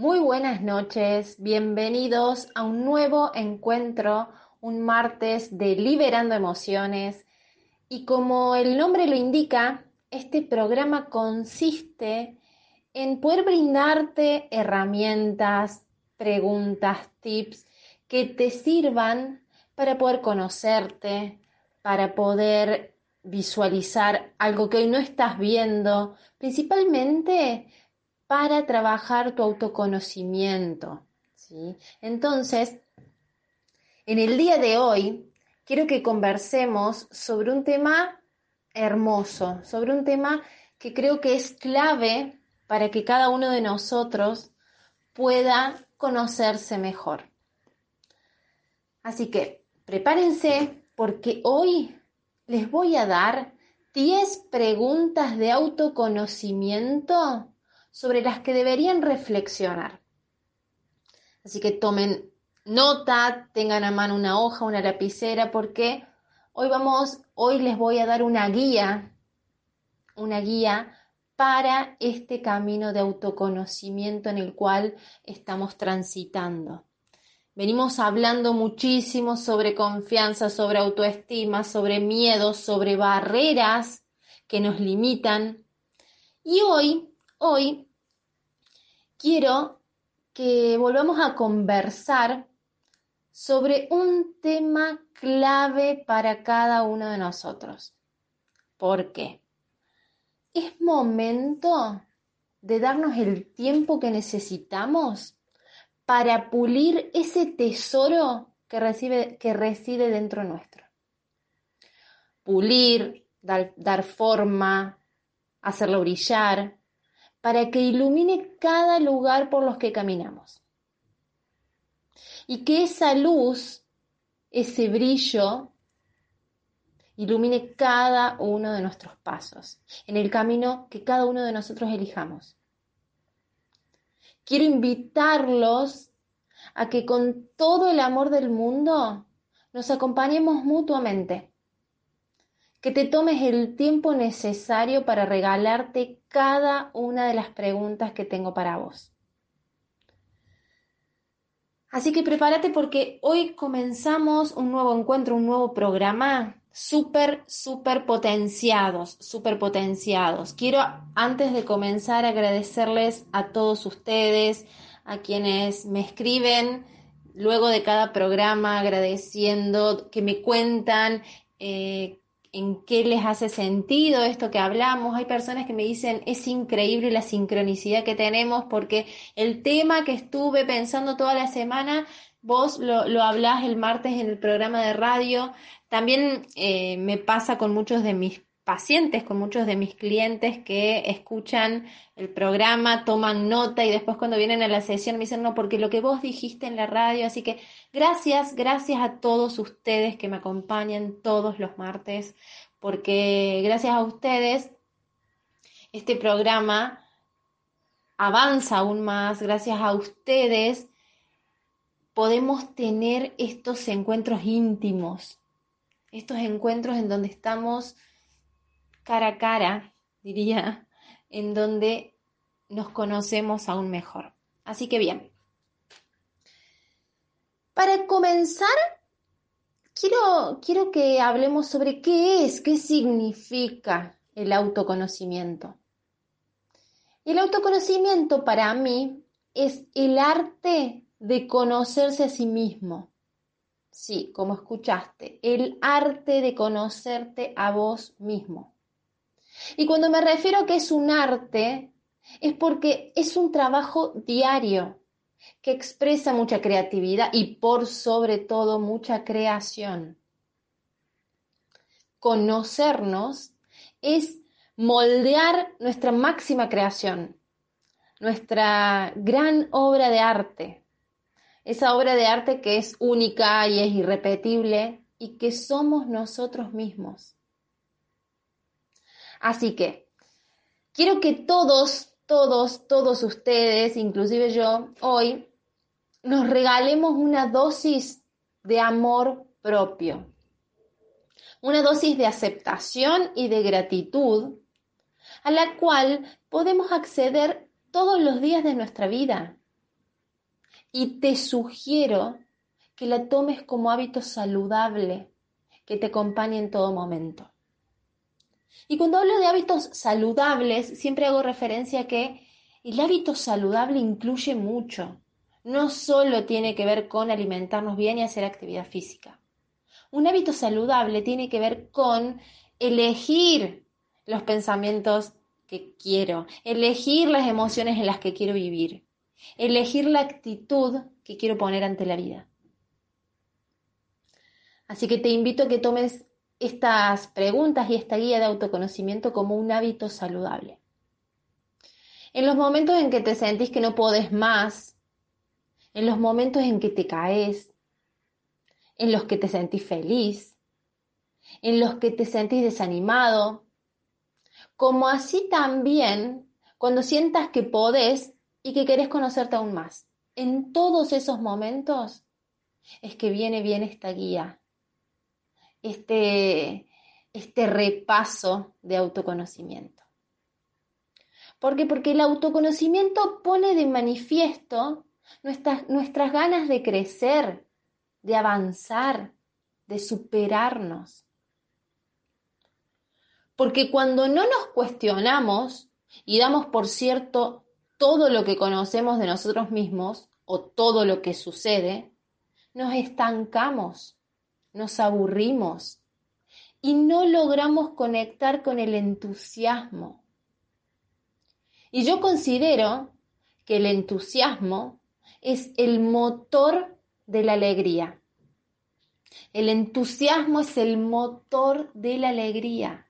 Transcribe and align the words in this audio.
Muy 0.00 0.18
buenas 0.18 0.62
noches, 0.62 1.36
bienvenidos 1.38 2.48
a 2.54 2.62
un 2.62 2.86
nuevo 2.86 3.32
encuentro, 3.34 4.30
un 4.62 4.80
martes 4.80 5.58
de 5.58 5.76
Liberando 5.76 6.34
Emociones. 6.34 7.26
Y 7.90 8.06
como 8.06 8.54
el 8.54 8.78
nombre 8.78 9.06
lo 9.06 9.14
indica, 9.14 9.84
este 10.10 10.40
programa 10.40 11.10
consiste 11.10 12.38
en 12.94 13.20
poder 13.20 13.44
brindarte 13.44 14.48
herramientas, 14.50 15.84
preguntas, 16.16 17.10
tips 17.20 17.66
que 18.08 18.24
te 18.24 18.48
sirvan 18.48 19.42
para 19.74 19.98
poder 19.98 20.22
conocerte, 20.22 21.40
para 21.82 22.14
poder 22.14 22.94
visualizar 23.22 24.32
algo 24.38 24.70
que 24.70 24.78
hoy 24.78 24.86
no 24.86 24.96
estás 24.96 25.38
viendo, 25.38 26.16
principalmente 26.38 27.66
para 28.30 28.64
trabajar 28.64 29.34
tu 29.34 29.42
autoconocimiento. 29.42 31.04
¿sí? 31.34 31.76
Entonces, 32.00 32.76
en 34.06 34.20
el 34.20 34.38
día 34.38 34.58
de 34.58 34.78
hoy, 34.78 35.32
quiero 35.64 35.88
que 35.88 36.00
conversemos 36.00 37.08
sobre 37.10 37.50
un 37.50 37.64
tema 37.64 38.22
hermoso, 38.72 39.58
sobre 39.64 39.92
un 39.92 40.04
tema 40.04 40.44
que 40.78 40.94
creo 40.94 41.20
que 41.20 41.34
es 41.34 41.54
clave 41.54 42.40
para 42.68 42.92
que 42.92 43.02
cada 43.02 43.30
uno 43.30 43.50
de 43.50 43.62
nosotros 43.62 44.52
pueda 45.12 45.84
conocerse 45.96 46.78
mejor. 46.78 47.24
Así 49.02 49.26
que 49.26 49.64
prepárense 49.84 50.84
porque 50.94 51.40
hoy 51.42 52.00
les 52.46 52.70
voy 52.70 52.94
a 52.94 53.06
dar 53.06 53.54
10 53.92 54.46
preguntas 54.52 55.36
de 55.36 55.50
autoconocimiento 55.50 57.50
sobre 57.90 58.22
las 58.22 58.40
que 58.40 58.54
deberían 58.54 59.02
reflexionar. 59.02 60.00
Así 61.44 61.60
que 61.60 61.72
tomen 61.72 62.30
nota, 62.64 63.48
tengan 63.52 63.84
a 63.84 63.90
mano 63.90 64.14
una 64.14 64.38
hoja, 64.40 64.64
una 64.64 64.80
lapicera, 64.80 65.50
porque 65.50 66.06
hoy 66.52 66.68
vamos, 66.68 67.18
hoy 67.34 67.58
les 67.58 67.76
voy 67.76 67.98
a 67.98 68.06
dar 68.06 68.22
una 68.22 68.48
guía, 68.48 69.14
una 70.16 70.40
guía 70.40 70.96
para 71.36 71.96
este 72.00 72.42
camino 72.42 72.92
de 72.92 73.00
autoconocimiento 73.00 74.28
en 74.28 74.38
el 74.38 74.54
cual 74.54 74.94
estamos 75.24 75.78
transitando. 75.78 76.84
Venimos 77.54 77.98
hablando 77.98 78.52
muchísimo 78.52 79.36
sobre 79.36 79.74
confianza, 79.74 80.50
sobre 80.50 80.78
autoestima, 80.78 81.64
sobre 81.64 81.98
miedos, 81.98 82.58
sobre 82.58 82.96
barreras 82.96 84.04
que 84.46 84.60
nos 84.60 84.80
limitan. 84.80 85.64
Y 86.44 86.60
hoy, 86.60 87.08
hoy, 87.40 87.88
quiero 89.16 89.80
que 90.32 90.76
volvamos 90.76 91.18
a 91.20 91.34
conversar 91.34 92.46
sobre 93.30 93.88
un 93.90 94.36
tema 94.40 95.00
clave 95.14 96.04
para 96.06 96.42
cada 96.42 96.82
uno 96.82 97.10
de 97.10 97.18
nosotros. 97.18 97.94
¿Por 98.76 99.12
qué? 99.12 99.40
Es 100.52 100.80
momento 100.80 102.02
de 102.60 102.78
darnos 102.78 103.16
el 103.16 103.52
tiempo 103.52 103.98
que 103.98 104.10
necesitamos 104.10 105.36
para 106.04 106.50
pulir 106.50 107.10
ese 107.14 107.46
tesoro 107.46 108.54
que, 108.68 108.80
recibe, 108.80 109.38
que 109.38 109.54
reside 109.54 110.10
dentro 110.10 110.44
nuestro. 110.44 110.84
Pulir, 112.42 113.26
dar, 113.40 113.72
dar 113.76 114.02
forma, 114.02 114.98
hacerlo 115.62 116.00
brillar, 116.00 116.79
para 117.40 117.70
que 117.70 117.80
ilumine 117.80 118.56
cada 118.58 118.98
lugar 119.00 119.50
por 119.50 119.64
los 119.64 119.78
que 119.78 119.92
caminamos. 119.92 120.60
Y 122.46 122.64
que 122.64 122.84
esa 122.84 123.14
luz, 123.14 123.84
ese 124.50 124.88
brillo, 124.88 125.72
ilumine 127.16 127.74
cada 127.74 128.36
uno 128.38 128.72
de 128.72 128.82
nuestros 128.82 129.16
pasos, 129.18 129.80
en 130.06 130.16
el 130.16 130.30
camino 130.30 130.88
que 130.90 131.04
cada 131.04 131.26
uno 131.26 131.42
de 131.42 131.52
nosotros 131.52 131.90
elijamos. 131.90 132.56
Quiero 134.44 134.64
invitarlos 134.64 136.10
a 136.74 136.88
que 136.88 137.06
con 137.06 137.48
todo 137.56 137.90
el 137.90 138.00
amor 138.00 138.30
del 138.30 138.50
mundo 138.50 139.26
nos 139.72 139.90
acompañemos 139.90 140.64
mutuamente. 140.64 141.49
Que 142.80 142.90
te 142.90 143.04
tomes 143.04 143.42
el 143.42 143.76
tiempo 143.76 144.14
necesario 144.14 145.04
para 145.04 145.26
regalarte 145.26 146.20
cada 146.28 146.90
una 146.94 147.26
de 147.26 147.34
las 147.34 147.48
preguntas 147.48 148.12
que 148.12 148.24
tengo 148.24 148.54
para 148.54 148.78
vos. 148.78 149.12
Así 151.90 152.12
que 152.12 152.22
prepárate 152.22 152.70
porque 152.70 153.18
hoy 153.20 153.54
comenzamos 153.54 154.52
un 154.52 154.70
nuevo 154.70 154.96
encuentro, 154.96 155.34
un 155.34 155.46
nuevo 155.46 155.74
programa 155.74 156.60
súper, 156.70 157.42
súper 157.46 158.06
potenciados, 158.06 159.16
súper 159.18 159.58
potenciados. 159.58 160.54
Quiero, 160.54 160.78
antes 161.16 161.52
de 161.52 161.64
comenzar, 161.64 162.24
agradecerles 162.24 163.26
a 163.32 163.48
todos 163.48 163.86
ustedes, 163.86 164.66
a 165.04 165.18
quienes 165.18 165.84
me 165.86 166.00
escriben 166.00 166.84
luego 167.34 167.68
de 167.68 167.82
cada 167.82 168.12
programa, 168.12 168.78
agradeciendo, 168.78 170.10
que 170.10 170.22
me 170.22 170.42
cuentan 170.42 171.22
eh, 171.58 172.19
en 172.52 172.84
qué 172.84 173.04
les 173.04 173.24
hace 173.24 173.48
sentido 173.48 174.24
esto 174.24 174.50
que 174.50 174.58
hablamos. 174.58 175.14
Hay 175.16 175.26
personas 175.26 175.66
que 175.66 175.72
me 175.72 175.84
dicen, 175.84 176.22
es 176.26 176.46
increíble 176.46 177.10
la 177.10 177.22
sincronicidad 177.22 178.04
que 178.04 178.14
tenemos 178.14 178.64
porque 178.70 179.06
el 179.36 179.62
tema 179.62 180.04
que 180.04 180.12
estuve 180.12 180.64
pensando 180.64 181.16
toda 181.16 181.34
la 181.34 181.46
semana 181.46 182.06
Vos 182.42 182.78
lo, 182.78 183.06
lo, 183.06 183.22
hablás 183.22 183.64
el 183.64 183.76
martes 183.76 184.12
en 184.12 184.28
el 184.28 184.38
programa 184.38 184.82
de 184.82 184.94
radio. 184.94 185.52
También 185.88 186.46
eh, 186.56 186.96
me 186.96 187.18
pasa 187.18 187.58
con 187.58 187.74
muchos 187.74 188.02
de 188.02 188.14
mis 188.14 188.42
pacientes, 188.70 189.24
con 189.24 189.36
muchos 189.36 189.66
de 189.66 189.74
mis 189.74 189.96
clientes 189.96 190.58
que 190.58 191.10
escuchan 191.10 191.88
el 192.14 192.28
programa, 192.28 193.04
toman 193.04 193.48
nota 193.48 193.84
y 193.84 193.90
después 193.90 194.16
cuando 194.16 194.36
vienen 194.36 194.62
a 194.62 194.68
la 194.68 194.80
sesión 194.80 195.16
me 195.16 195.22
dicen, 195.22 195.42
no, 195.42 195.56
porque 195.56 195.76
lo 195.76 195.90
que 195.90 196.00
vos 196.00 196.22
dijiste 196.22 196.68
en 196.68 196.76
la 196.76 196.86
radio, 196.86 197.26
así 197.26 197.42
que 197.42 197.60
gracias, 197.92 198.54
gracias 198.54 199.00
a 199.00 199.18
todos 199.18 199.58
ustedes 199.58 200.16
que 200.16 200.28
me 200.28 200.36
acompañan 200.36 201.16
todos 201.20 201.58
los 201.58 201.78
martes, 201.78 202.36
porque 202.78 203.60
gracias 203.64 203.92
a 203.92 204.04
ustedes 204.04 204.70
este 205.90 206.14
programa 206.14 207.04
avanza 208.18 208.78
aún 208.78 209.00
más, 209.00 209.42
gracias 209.42 209.80
a 209.80 209.92
ustedes 209.94 210.86
podemos 212.14 212.72
tener 212.76 213.34
estos 213.36 213.88
encuentros 213.88 214.44
íntimos, 214.44 215.40
estos 216.12 216.38
encuentros 216.38 216.98
en 216.98 217.08
donde 217.08 217.26
estamos 217.26 217.96
cara 219.10 219.26
a 219.26 219.38
cara, 219.38 219.92
diría, 220.22 220.86
en 221.30 221.52
donde 221.52 222.14
nos 222.68 222.90
conocemos 222.90 223.68
aún 223.68 223.90
mejor. 223.90 224.34
Así 224.62 224.88
que 224.88 225.00
bien, 225.00 225.32
para 227.74 228.06
comenzar, 228.06 228.68
quiero, 229.94 230.60
quiero 230.64 230.92
que 230.92 231.20
hablemos 231.20 231.66
sobre 231.66 232.00
qué 232.00 232.44
es, 232.44 232.60
qué 232.60 232.76
significa 232.76 234.16
el 234.36 234.52
autoconocimiento. 234.52 235.74
El 237.24 237.40
autoconocimiento 237.40 238.44
para 238.44 238.72
mí 238.74 239.24
es 239.54 239.86
el 239.92 240.20
arte 240.20 241.04
de 241.18 241.48
conocerse 241.48 242.22
a 242.22 242.28
sí 242.28 242.46
mismo. 242.46 243.10
Sí, 243.90 244.30
como 244.32 244.54
escuchaste, 244.54 245.40
el 245.42 245.78
arte 245.82 246.42
de 246.42 246.54
conocerte 246.54 247.52
a 247.56 247.72
vos 247.72 248.14
mismo. 248.20 248.76
Y 249.76 249.86
cuando 249.86 250.10
me 250.10 250.20
refiero 250.20 250.60
a 250.60 250.66
que 250.66 250.76
es 250.76 250.90
un 250.90 251.10
arte, 251.10 251.92
es 252.40 252.54
porque 252.54 253.12
es 253.16 253.36
un 253.36 253.52
trabajo 253.52 254.12
diario 254.26 254.98
que 255.62 255.70
expresa 255.70 256.32
mucha 256.32 256.60
creatividad 256.60 257.30
y 257.32 257.56
por 257.56 257.86
sobre 257.86 258.38
todo 258.38 258.78
mucha 258.78 259.24
creación. 259.24 260.18
Conocernos 262.18 263.52
es 264.02 264.38
moldear 264.76 265.72
nuestra 265.78 266.12
máxima 266.12 266.68
creación, 266.68 267.36
nuestra 268.20 269.12
gran 269.16 269.68
obra 269.72 270.10
de 270.10 270.18
arte, 270.18 270.84
esa 271.64 271.96
obra 271.96 272.14
de 272.14 272.26
arte 272.26 272.60
que 272.60 272.76
es 272.76 272.96
única 272.98 273.66
y 273.68 273.80
es 273.80 273.92
irrepetible 273.92 275.04
y 275.18 275.36
que 275.36 275.52
somos 275.52 276.06
nosotros 276.06 276.72
mismos. 276.72 277.36
Así 279.40 279.74
que 279.74 280.08
quiero 280.92 281.20
que 281.20 281.32
todos, 281.32 282.14
todos, 282.26 282.86
todos 282.86 283.22
ustedes, 283.22 283.96
inclusive 283.96 284.52
yo, 284.52 284.90
hoy, 285.00 285.48
nos 286.22 286.48
regalemos 286.48 287.12
una 287.14 287.46
dosis 287.46 288.22
de 288.62 288.78
amor 288.78 289.46
propio, 289.62 290.26
una 291.62 291.82
dosis 291.82 292.16
de 292.18 292.26
aceptación 292.26 293.32
y 293.34 293.48
de 293.48 293.62
gratitud 293.62 294.58
a 295.42 295.50
la 295.50 295.76
cual 295.76 296.26
podemos 296.50 296.92
acceder 296.92 297.68
todos 297.90 298.20
los 298.20 298.40
días 298.40 298.62
de 298.62 298.74
nuestra 298.74 299.08
vida 299.08 299.56
y 300.92 301.20
te 301.20 301.36
sugiero 301.36 302.38
que 302.94 303.06
la 303.06 303.28
tomes 303.28 303.62
como 303.62 303.90
hábito 303.90 304.20
saludable 304.20 305.32
que 305.86 305.96
te 305.96 306.06
acompañe 306.06 306.58
en 306.58 306.70
todo 306.70 306.92
momento. 306.92 307.50
Y 308.88 308.96
cuando 308.96 309.18
hablo 309.18 309.38
de 309.38 309.46
hábitos 309.46 309.90
saludables, 309.92 310.98
siempre 310.98 311.26
hago 311.26 311.42
referencia 311.42 312.00
a 312.00 312.06
que 312.06 312.46
el 312.82 312.98
hábito 312.98 313.34
saludable 313.34 313.98
incluye 313.98 314.54
mucho. 314.54 315.20
No 315.64 315.90
solo 315.90 316.46
tiene 316.46 316.74
que 316.74 316.86
ver 316.86 317.08
con 317.08 317.30
alimentarnos 317.30 317.96
bien 317.96 318.18
y 318.18 318.22
hacer 318.22 318.44
actividad 318.44 318.86
física. 318.86 319.40
Un 320.10 320.26
hábito 320.26 320.52
saludable 320.52 321.22
tiene 321.22 321.48
que 321.48 321.60
ver 321.60 321.90
con 321.90 322.40
elegir 322.78 323.86
los 324.26 324.42
pensamientos 324.42 325.34
que 325.66 325.94
quiero, 325.96 326.46
elegir 326.64 327.28
las 327.28 327.46
emociones 327.48 327.98
en 327.98 328.06
las 328.06 328.18
que 328.18 328.34
quiero 328.34 328.54
vivir, 328.54 329.04
elegir 329.56 330.06
la 330.06 330.20
actitud 330.20 331.00
que 331.22 331.36
quiero 331.36 331.58
poner 331.58 331.84
ante 331.84 332.06
la 332.06 332.16
vida. 332.16 332.48
Así 334.88 335.06
que 335.06 335.18
te 335.18 335.28
invito 335.28 335.62
a 335.62 335.68
que 335.68 335.78
tomes 335.78 336.26
estas 336.60 337.26
preguntas 337.28 337.88
y 337.88 337.96
esta 337.96 338.16
guía 338.16 338.38
de 338.38 338.44
autoconocimiento 338.44 339.32
como 339.32 339.56
un 339.56 339.72
hábito 339.72 340.10
saludable. 340.10 340.78
En 342.32 342.46
los 342.46 342.54
momentos 342.54 342.96
en 342.96 343.10
que 343.10 343.20
te 343.20 343.34
sentís 343.34 343.70
que 343.70 343.80
no 343.80 343.94
podés 343.94 344.30
más, 344.30 344.96
en 345.94 346.06
los 346.06 346.18
momentos 346.18 346.62
en 346.62 346.78
que 346.78 346.90
te 346.90 347.06
caes, 347.06 347.72
en 348.98 349.10
los 349.10 349.24
que 349.24 349.38
te 349.38 349.48
sentís 349.48 349.84
feliz, 349.84 350.54
en 351.62 351.80
los 351.80 351.94
que 351.96 352.10
te 352.10 352.26
sentís 352.26 352.62
desanimado, 352.62 353.64
como 354.76 355.08
así 355.08 355.48
también 355.50 356.46
cuando 356.76 357.02
sientas 357.02 357.48
que 357.48 357.62
podés 357.62 358.34
y 358.62 358.74
que 358.74 358.84
querés 358.84 359.08
conocerte 359.08 359.56
aún 359.56 359.72
más. 359.72 360.06
En 360.36 360.72
todos 360.72 361.12
esos 361.12 361.40
momentos 361.40 362.24
es 363.00 363.16
que 363.16 363.30
viene 363.30 363.62
bien 363.62 363.82
esta 363.82 364.12
guía, 364.12 364.59
este, 365.82 366.88
este 367.32 367.66
repaso 367.66 368.74
de 368.82 368.96
autoconocimiento. 368.96 370.02
¿Por 371.58 371.76
qué? 371.76 371.86
Porque 371.86 372.12
el 372.12 372.20
autoconocimiento 372.20 373.42
pone 373.42 373.74
de 373.74 373.86
manifiesto 373.86 375.06
nuestras, 375.42 375.88
nuestras 375.88 376.32
ganas 376.32 376.68
de 376.68 376.82
crecer, 376.82 377.66
de 378.22 378.36
avanzar, 378.36 379.32
de 379.86 379.98
superarnos. 379.98 381.26
Porque 383.56 383.90
cuando 383.90 384.26
no 384.26 384.44
nos 384.44 384.68
cuestionamos 384.74 385.90
y 386.24 386.38
damos 386.38 386.66
por 386.66 386.88
cierto 386.88 387.66
todo 387.98 388.30
lo 388.30 388.44
que 388.44 388.56
conocemos 388.56 389.18
de 389.18 389.26
nosotros 389.26 389.70
mismos 389.70 390.30
o 390.46 390.60
todo 390.60 391.04
lo 391.04 391.20
que 391.20 391.34
sucede, 391.34 392.10
nos 392.72 392.94
estancamos, 392.94 394.19
nos 394.72 395.00
aburrimos 395.00 396.00
y 396.80 396.94
no 396.94 397.26
logramos 397.26 397.90
conectar 397.90 398.62
con 398.62 398.78
el 398.78 398.94
entusiasmo. 398.94 400.24
Y 401.90 402.04
yo 402.04 402.20
considero 402.20 403.12
que 403.64 403.76
el 403.76 403.86
entusiasmo 403.86 405.00
es 405.40 405.72
el 405.76 406.00
motor 406.00 406.96
de 407.26 407.42
la 407.42 407.54
alegría. 407.54 408.20
El 409.52 409.68
entusiasmo 409.68 410.60
es 410.60 410.76
el 410.76 410.96
motor 410.96 411.90
de 411.94 412.18
la 412.18 412.30
alegría. 412.30 413.06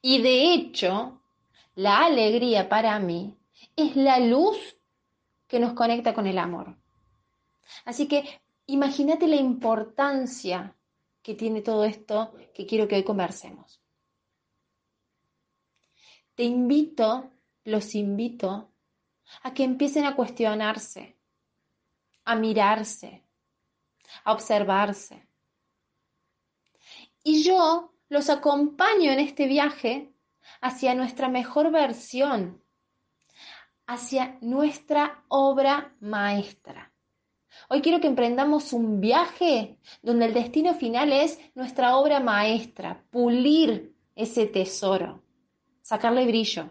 Y 0.00 0.22
de 0.22 0.54
hecho, 0.54 1.20
la 1.74 2.04
alegría 2.04 2.68
para 2.68 2.98
mí 2.98 3.36
es 3.76 3.96
la 3.96 4.18
luz 4.18 4.56
que 5.48 5.58
nos 5.58 5.72
conecta 5.72 6.14
con 6.14 6.26
el 6.26 6.38
amor. 6.38 6.76
Así 7.84 8.06
que 8.06 8.24
imagínate 8.66 9.26
la 9.26 9.36
importancia 9.36 10.76
que 11.22 11.34
tiene 11.34 11.62
todo 11.62 11.84
esto 11.84 12.34
que 12.54 12.66
quiero 12.66 12.86
que 12.86 12.96
hoy 12.96 13.04
conversemos. 13.04 13.80
Te 16.34 16.42
invito, 16.44 17.30
los 17.64 17.94
invito, 17.94 18.70
a 19.42 19.54
que 19.54 19.64
empiecen 19.64 20.04
a 20.04 20.16
cuestionarse, 20.16 21.16
a 22.24 22.34
mirarse, 22.34 23.24
a 24.24 24.32
observarse. 24.32 25.26
Y 27.22 27.42
yo 27.42 27.92
los 28.08 28.28
acompaño 28.30 29.12
en 29.12 29.20
este 29.20 29.46
viaje 29.46 30.12
hacia 30.60 30.94
nuestra 30.94 31.28
mejor 31.28 31.70
versión, 31.70 32.62
hacia 33.86 34.38
nuestra 34.40 35.24
obra 35.28 35.94
maestra. 36.00 36.93
Hoy 37.68 37.80
quiero 37.80 38.00
que 38.00 38.06
emprendamos 38.06 38.72
un 38.72 39.00
viaje 39.00 39.78
donde 40.02 40.26
el 40.26 40.34
destino 40.34 40.74
final 40.74 41.12
es 41.12 41.38
nuestra 41.54 41.96
obra 41.96 42.20
maestra, 42.20 43.04
pulir 43.10 43.94
ese 44.14 44.46
tesoro, 44.46 45.22
sacarle 45.82 46.26
brillo, 46.26 46.70